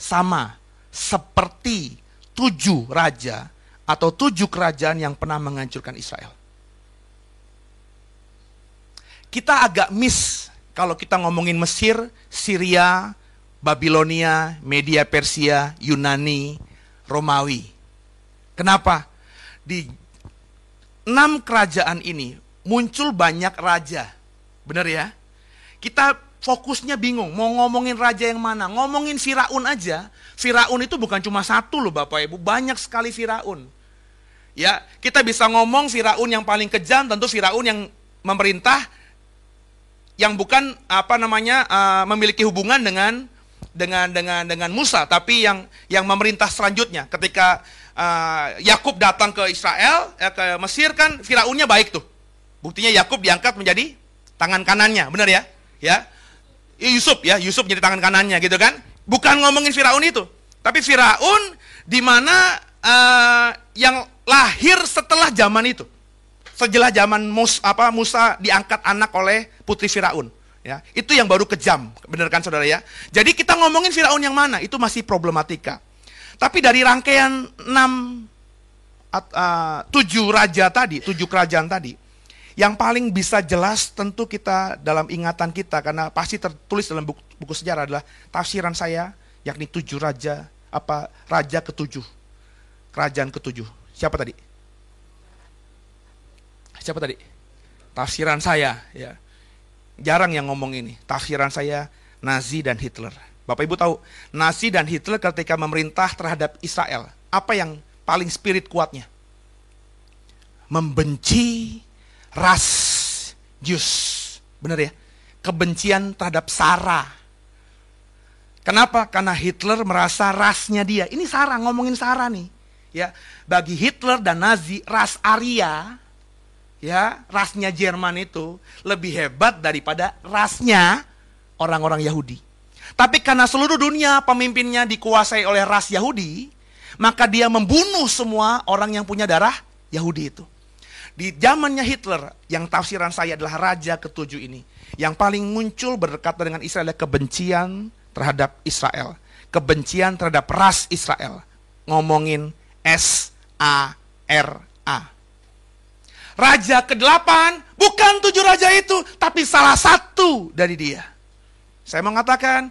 [0.00, 0.56] sama
[0.96, 2.00] seperti
[2.32, 3.52] tujuh raja
[3.84, 6.32] atau tujuh kerajaan yang pernah menghancurkan Israel.
[9.28, 13.12] Kita agak miss kalau kita ngomongin Mesir, Syria,
[13.60, 16.56] Babilonia, Media Persia, Yunani,
[17.04, 17.68] Romawi.
[18.56, 19.04] Kenapa?
[19.60, 19.84] Di
[21.04, 24.16] enam kerajaan ini muncul banyak raja.
[24.64, 25.06] Benar ya?
[25.78, 28.70] Kita fokusnya bingung, mau ngomongin raja yang mana?
[28.70, 30.08] Ngomongin Firaun aja.
[30.36, 33.66] Firaun itu bukan cuma satu loh Bapak Ibu, banyak sekali Firaun.
[34.56, 37.80] Ya, kita bisa ngomong Firaun yang paling kejam tentu Firaun yang
[38.24, 38.88] memerintah
[40.16, 43.28] yang bukan apa namanya uh, memiliki hubungan dengan
[43.76, 47.60] dengan dengan dengan Musa, tapi yang yang memerintah selanjutnya ketika
[47.92, 52.04] uh, Yakub datang ke Israel, eh, ke Mesir kan Firaunnya baik tuh.
[52.64, 53.92] Buktinya Yakub diangkat menjadi
[54.40, 55.44] tangan kanannya, benar ya?
[55.84, 56.08] Ya.
[56.76, 58.76] Yusuf ya, Yusuf jadi tangan kanannya gitu kan.
[59.06, 60.26] Bukan ngomongin Firaun itu,
[60.60, 61.54] tapi Firaun
[61.86, 65.86] di mana uh, yang lahir setelah zaman itu.
[66.56, 70.32] Setelah zaman Mus, apa, Musa diangkat anak oleh putri Firaun.
[70.66, 72.82] Ya, itu yang baru kejam, benar kan saudara ya?
[73.14, 74.58] Jadi kita ngomongin Firaun yang mana?
[74.58, 75.78] Itu masih problematika.
[76.34, 78.24] Tapi dari rangkaian enam,
[79.14, 81.94] uh, tujuh raja tadi, tujuh kerajaan tadi,
[82.56, 87.52] yang paling bisa jelas tentu kita dalam ingatan kita karena pasti tertulis dalam buku, buku
[87.52, 88.02] sejarah adalah
[88.32, 89.12] tafsiran saya
[89.44, 92.02] yakni tujuh raja apa raja ketujuh.
[92.96, 93.68] Kerajaan ketujuh.
[93.92, 94.32] Siapa tadi?
[96.80, 97.20] Siapa tadi?
[97.92, 99.20] Tafsiran saya ya.
[100.00, 100.96] Jarang yang ngomong ini.
[101.04, 101.92] Tafsiran saya
[102.24, 103.12] Nazi dan Hitler.
[103.44, 104.00] Bapak Ibu tahu
[104.32, 107.76] Nazi dan Hitler ketika memerintah terhadap Israel apa yang
[108.08, 109.04] paling spirit kuatnya?
[110.72, 111.84] Membenci
[112.36, 112.66] ras
[113.64, 113.88] Jus.
[114.60, 114.90] Benar ya?
[115.40, 117.08] Kebencian terhadap Sarah.
[118.60, 119.06] Kenapa?
[119.06, 121.06] Karena Hitler merasa rasnya dia.
[121.06, 122.50] Ini Sarah, ngomongin Sarah nih.
[122.90, 123.14] Ya,
[123.46, 126.00] bagi Hitler dan Nazi, ras Arya,
[126.82, 131.04] ya, rasnya Jerman itu lebih hebat daripada rasnya
[131.60, 132.40] orang-orang Yahudi.
[132.96, 136.48] Tapi karena seluruh dunia pemimpinnya dikuasai oleh ras Yahudi,
[136.96, 139.54] maka dia membunuh semua orang yang punya darah
[139.92, 140.44] Yahudi itu.
[141.16, 144.60] Di zamannya Hitler, yang tafsiran saya adalah raja ketujuh ini.
[145.00, 149.16] Yang paling muncul berdekatan dengan Israel adalah kebencian terhadap Israel.
[149.48, 151.40] Kebencian terhadap ras Israel.
[151.88, 152.52] Ngomongin
[152.84, 153.98] S-A-R-A.
[156.36, 157.28] Raja ke-8
[157.80, 161.00] bukan tujuh raja itu, tapi salah satu dari dia.
[161.80, 162.68] Saya mengatakan,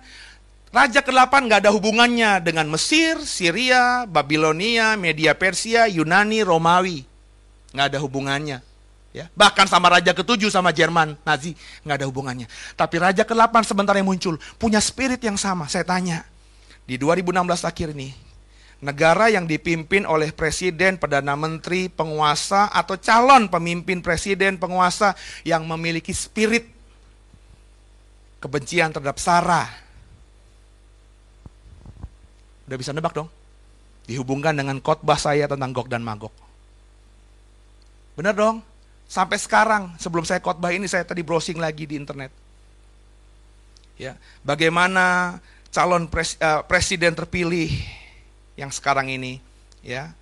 [0.70, 7.15] Raja ke-8 nggak ada hubungannya dengan Mesir, Syria, Babilonia, Media Persia, Yunani, Romawi
[7.76, 8.64] nggak ada hubungannya.
[9.16, 9.32] Ya.
[9.32, 12.48] Bahkan sama raja ketujuh sama Jerman Nazi nggak ada hubungannya.
[12.76, 15.68] Tapi raja ke-8 sebentar yang muncul punya spirit yang sama.
[15.68, 16.24] Saya tanya
[16.88, 18.12] di 2016 akhir ini
[18.84, 25.16] negara yang dipimpin oleh presiden, perdana menteri, penguasa atau calon pemimpin presiden, penguasa
[25.48, 26.68] yang memiliki spirit
[28.44, 29.66] kebencian terhadap Sarah.
[32.70, 33.30] Udah bisa nebak dong?
[34.06, 36.45] Dihubungkan dengan khotbah saya tentang Gog dan Magog.
[38.16, 38.64] Benar dong?
[39.06, 42.34] Sampai sekarang, sebelum saya khotbah ini, saya tadi browsing lagi di internet.
[43.96, 45.38] Ya, bagaimana
[45.70, 47.70] calon pres, uh, presiden terpilih
[48.60, 49.40] yang sekarang ini,
[49.86, 50.16] ya,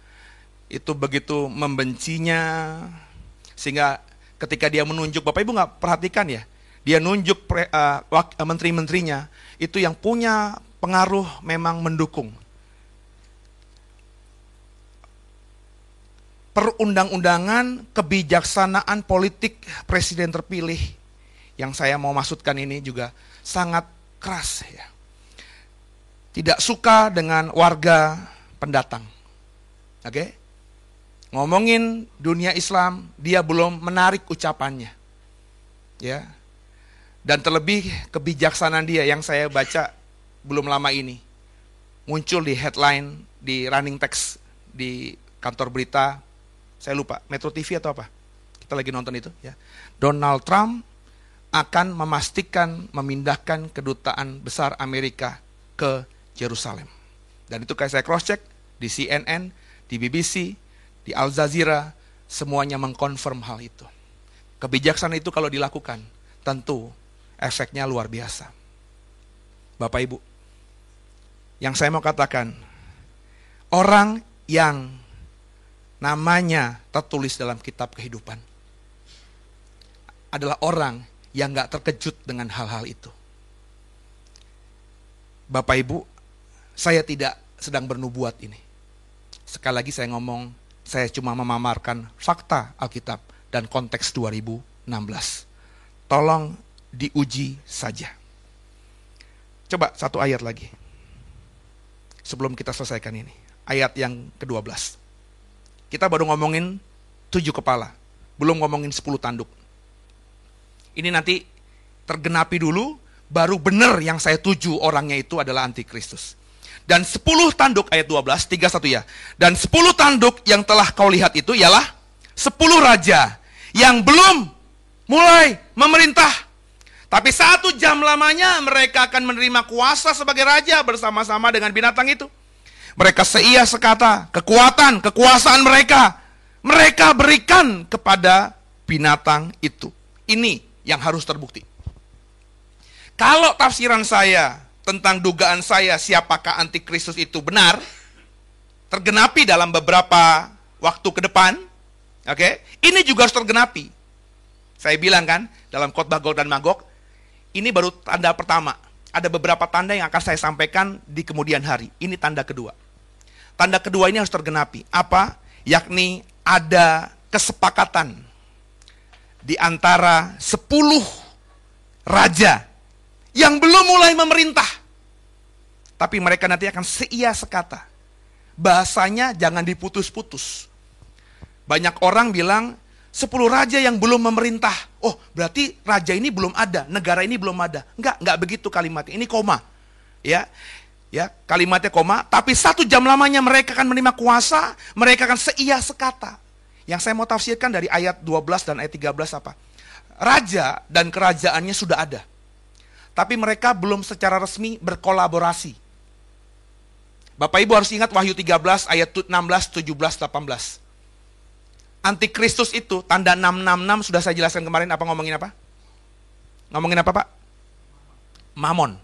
[0.67, 2.41] itu begitu membencinya,
[3.55, 4.01] sehingga
[4.41, 6.43] ketika dia menunjuk, Bapak Ibu nggak perhatikan ya,
[6.83, 8.03] dia nunjuk uh,
[8.41, 12.35] menteri-menterinya, itu yang punya pengaruh memang mendukung.
[16.53, 20.79] Perundang-undangan kebijaksanaan politik presiden terpilih
[21.57, 23.09] yang saya mau maksudkan ini juga
[23.41, 23.85] sangat
[24.21, 24.85] keras ya.
[26.33, 28.17] Tidak suka dengan warga
[28.57, 29.05] pendatang.
[30.01, 30.13] Oke?
[30.13, 30.29] Okay?
[31.33, 34.93] Ngomongin dunia Islam, dia belum menarik ucapannya.
[35.97, 36.29] Ya.
[37.25, 39.93] Dan terlebih kebijaksanaan dia yang saya baca
[40.45, 41.17] belum lama ini.
[42.05, 44.37] Muncul di headline di running text
[44.69, 46.21] di kantor berita
[46.83, 48.11] saya lupa, Metro TV atau apa?
[48.59, 49.55] Kita lagi nonton itu ya.
[49.95, 50.83] Donald Trump
[51.55, 55.39] akan memastikan memindahkan kedutaan besar Amerika
[55.79, 56.03] ke
[56.35, 56.91] Yerusalem.
[57.47, 58.43] Dan itu kayak saya cross check
[58.83, 59.55] di CNN,
[59.87, 60.59] di BBC,
[61.07, 61.95] di Al Jazeera,
[62.27, 63.87] semuanya mengkonfirm hal itu.
[64.59, 66.03] Kebijaksanaan itu kalau dilakukan,
[66.43, 66.91] tentu
[67.39, 68.51] efeknya luar biasa.
[69.79, 70.17] Bapak Ibu,
[71.63, 72.51] yang saya mau katakan,
[73.71, 74.19] orang
[74.51, 75.02] yang
[76.03, 78.35] namanya tertulis dalam kitab kehidupan
[80.35, 80.99] adalah orang
[81.31, 83.07] yang gak terkejut dengan hal-hal itu.
[85.47, 86.03] Bapak Ibu,
[86.75, 88.59] saya tidak sedang bernubuat ini.
[89.47, 90.51] Sekali lagi saya ngomong,
[90.83, 94.83] saya cuma memamarkan fakta Alkitab dan konteks 2016.
[96.11, 96.51] Tolong
[96.91, 98.11] diuji saja.
[99.71, 100.67] Coba satu ayat lagi.
[102.25, 103.31] Sebelum kita selesaikan ini.
[103.63, 105.02] Ayat yang ke-12.
[105.93, 106.81] Kita baru ngomongin
[107.29, 107.93] tujuh kepala.
[108.41, 109.45] Belum ngomongin sepuluh tanduk.
[110.97, 111.45] Ini nanti
[112.09, 112.97] tergenapi dulu,
[113.29, 116.33] baru benar yang saya tuju orangnya itu adalah antikristus.
[116.89, 119.05] Dan sepuluh tanduk ayat 12, tiga satu ya.
[119.37, 121.85] Dan sepuluh tanduk yang telah kau lihat itu ialah
[122.33, 123.37] sepuluh raja
[123.77, 124.49] yang belum
[125.05, 126.33] mulai memerintah.
[127.05, 132.25] Tapi satu jam lamanya mereka akan menerima kuasa sebagai raja bersama-sama dengan binatang itu.
[132.93, 136.21] Mereka seia sekata, kekuatan, kekuasaan mereka,
[136.61, 138.53] mereka berikan kepada
[138.85, 139.89] binatang itu.
[140.29, 141.65] Ini yang harus terbukti.
[143.17, 147.81] Kalau tafsiran saya tentang dugaan saya siapakah antikristus itu benar,
[148.93, 151.57] tergenapi dalam beberapa waktu ke depan,
[152.29, 153.89] oke, okay, ini juga harus tergenapi.
[154.77, 156.83] Saya bilang kan, dalam khotbah Gog dan Magog,
[157.55, 158.75] ini baru tanda pertama.
[159.13, 161.87] Ada beberapa tanda yang akan saya sampaikan di kemudian hari.
[162.01, 162.82] Ini tanda kedua.
[163.53, 164.83] Tanda kedua ini harus tergenapi.
[164.89, 165.37] Apa?
[165.63, 168.19] Yakni ada kesepakatan
[169.43, 171.03] di antara sepuluh
[172.03, 172.63] raja
[173.31, 174.67] yang belum mulai memerintah.
[175.99, 177.87] Tapi mereka nanti akan seia sekata.
[178.53, 180.67] Bahasanya jangan diputus-putus.
[181.63, 182.75] Banyak orang bilang,
[183.07, 184.75] sepuluh raja yang belum memerintah.
[184.99, 187.87] Oh, berarti raja ini belum ada, negara ini belum ada.
[187.95, 189.15] Enggak, enggak begitu kalimatnya.
[189.15, 189.63] Ini koma.
[190.23, 190.47] Ya,
[191.13, 192.25] ya kalimatnya koma.
[192.25, 196.41] Tapi satu jam lamanya mereka akan menerima kuasa, mereka akan seia sekata.
[196.89, 199.53] Yang saya mau tafsirkan dari ayat 12 dan ayat 13 apa?
[200.17, 202.21] Raja dan kerajaannya sudah ada
[203.13, 205.77] tapi mereka belum secara resmi berkolaborasi.
[207.37, 210.81] Bapak Ibu harus ingat Wahyu 13 ayat 16, 17, 18.
[212.03, 215.49] Antikristus itu tanda 666 sudah saya jelaskan kemarin apa ngomongin apa?
[216.73, 217.27] Ngomongin apa Pak?
[218.53, 218.97] Mamon,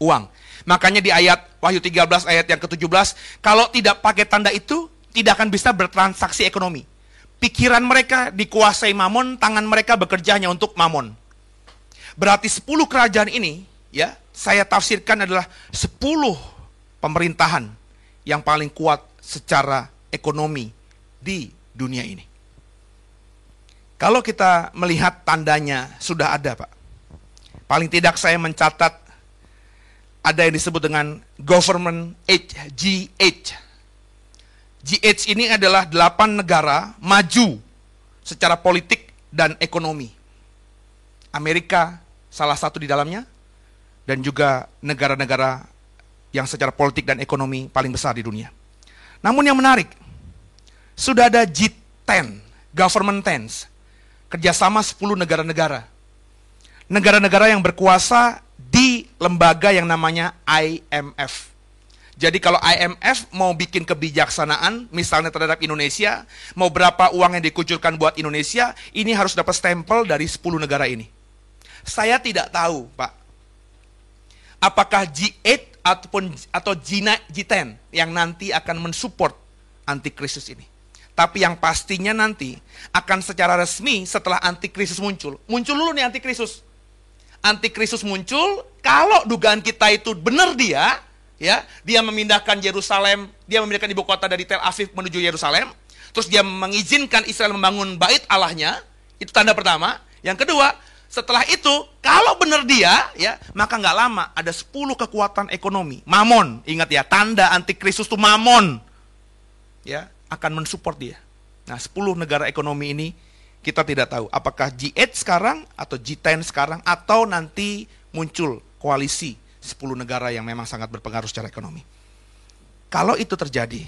[0.00, 0.28] uang.
[0.66, 5.48] Makanya di ayat Wahyu 13 ayat yang ke-17, kalau tidak pakai tanda itu, tidak akan
[5.48, 6.84] bisa bertransaksi ekonomi.
[7.36, 11.12] Pikiran mereka dikuasai mamon, tangan mereka bekerja hanya untuk mamon.
[12.16, 16.00] Berarti 10 kerajaan ini ya saya tafsirkan adalah 10
[17.00, 17.68] pemerintahan
[18.24, 20.72] yang paling kuat secara ekonomi
[21.20, 22.24] di dunia ini.
[23.96, 26.70] Kalau kita melihat tandanya sudah ada, Pak.
[27.64, 29.05] Paling tidak saya mencatat
[30.26, 33.54] ada yang disebut dengan government age, GH.
[34.82, 37.62] GH ini adalah delapan negara maju
[38.26, 40.10] secara politik dan ekonomi.
[41.30, 43.22] Amerika, salah satu di dalamnya,
[44.02, 45.62] dan juga negara-negara
[46.34, 48.50] yang secara politik dan ekonomi paling besar di dunia.
[49.22, 49.94] Namun yang menarik,
[50.98, 52.42] sudah ada G10,
[52.74, 53.70] Government Tens,
[54.26, 55.86] kerjasama 10 negara-negara.
[56.90, 61.52] Negara-negara yang berkuasa di lembaga yang namanya IMF.
[62.16, 66.24] Jadi kalau IMF mau bikin kebijaksanaan, misalnya terhadap Indonesia,
[66.56, 71.04] mau berapa uang yang dikucurkan buat Indonesia, ini harus dapat stempel dari 10 negara ini.
[71.84, 73.12] Saya tidak tahu, Pak.
[74.64, 79.36] Apakah G8 ataupun atau G10 yang nanti akan mensupport
[79.86, 80.66] antikrisis ini.
[81.14, 82.58] Tapi yang pastinya nanti
[82.92, 85.38] akan secara resmi setelah antikrisis muncul.
[85.46, 86.65] Muncul dulu nih antikrisis.
[87.44, 91.00] Antikrisis muncul, kalau dugaan kita itu benar dia,
[91.36, 95.70] ya, dia memindahkan Yerusalem, dia memindahkan ibu kota dari Tel Aviv menuju Yerusalem,
[96.10, 98.80] terus dia mengizinkan Israel membangun bait Allahnya,
[99.20, 100.00] itu tanda pertama.
[100.24, 100.74] Yang kedua,
[101.06, 101.70] setelah itu,
[102.02, 104.74] kalau benar dia, ya, maka nggak lama ada 10
[105.06, 106.02] kekuatan ekonomi.
[106.02, 108.82] Mamon, ingat ya, tanda antikristus itu mamon.
[109.86, 111.16] Ya, akan mensupport dia.
[111.70, 113.08] Nah, 10 negara ekonomi ini
[113.66, 120.30] kita tidak tahu apakah G8 sekarang atau G10 sekarang atau nanti muncul koalisi 10 negara
[120.30, 121.82] yang memang sangat berpengaruh secara ekonomi.
[122.86, 123.82] Kalau itu terjadi,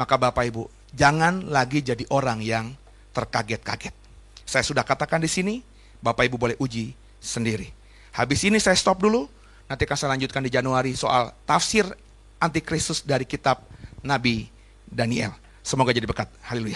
[0.00, 0.64] maka Bapak Ibu,
[0.96, 2.72] jangan lagi jadi orang yang
[3.12, 3.92] terkaget-kaget.
[4.48, 5.60] Saya sudah katakan di sini,
[6.00, 7.68] Bapak Ibu boleh uji sendiri.
[8.16, 9.28] Habis ini saya stop dulu,
[9.68, 11.84] nanti akan saya lanjutkan di Januari soal tafsir
[12.40, 13.60] antikristus dari kitab
[14.00, 14.48] Nabi
[14.88, 15.36] Daniel.
[15.60, 16.32] Semoga jadi berkat.
[16.48, 16.72] Haleluya.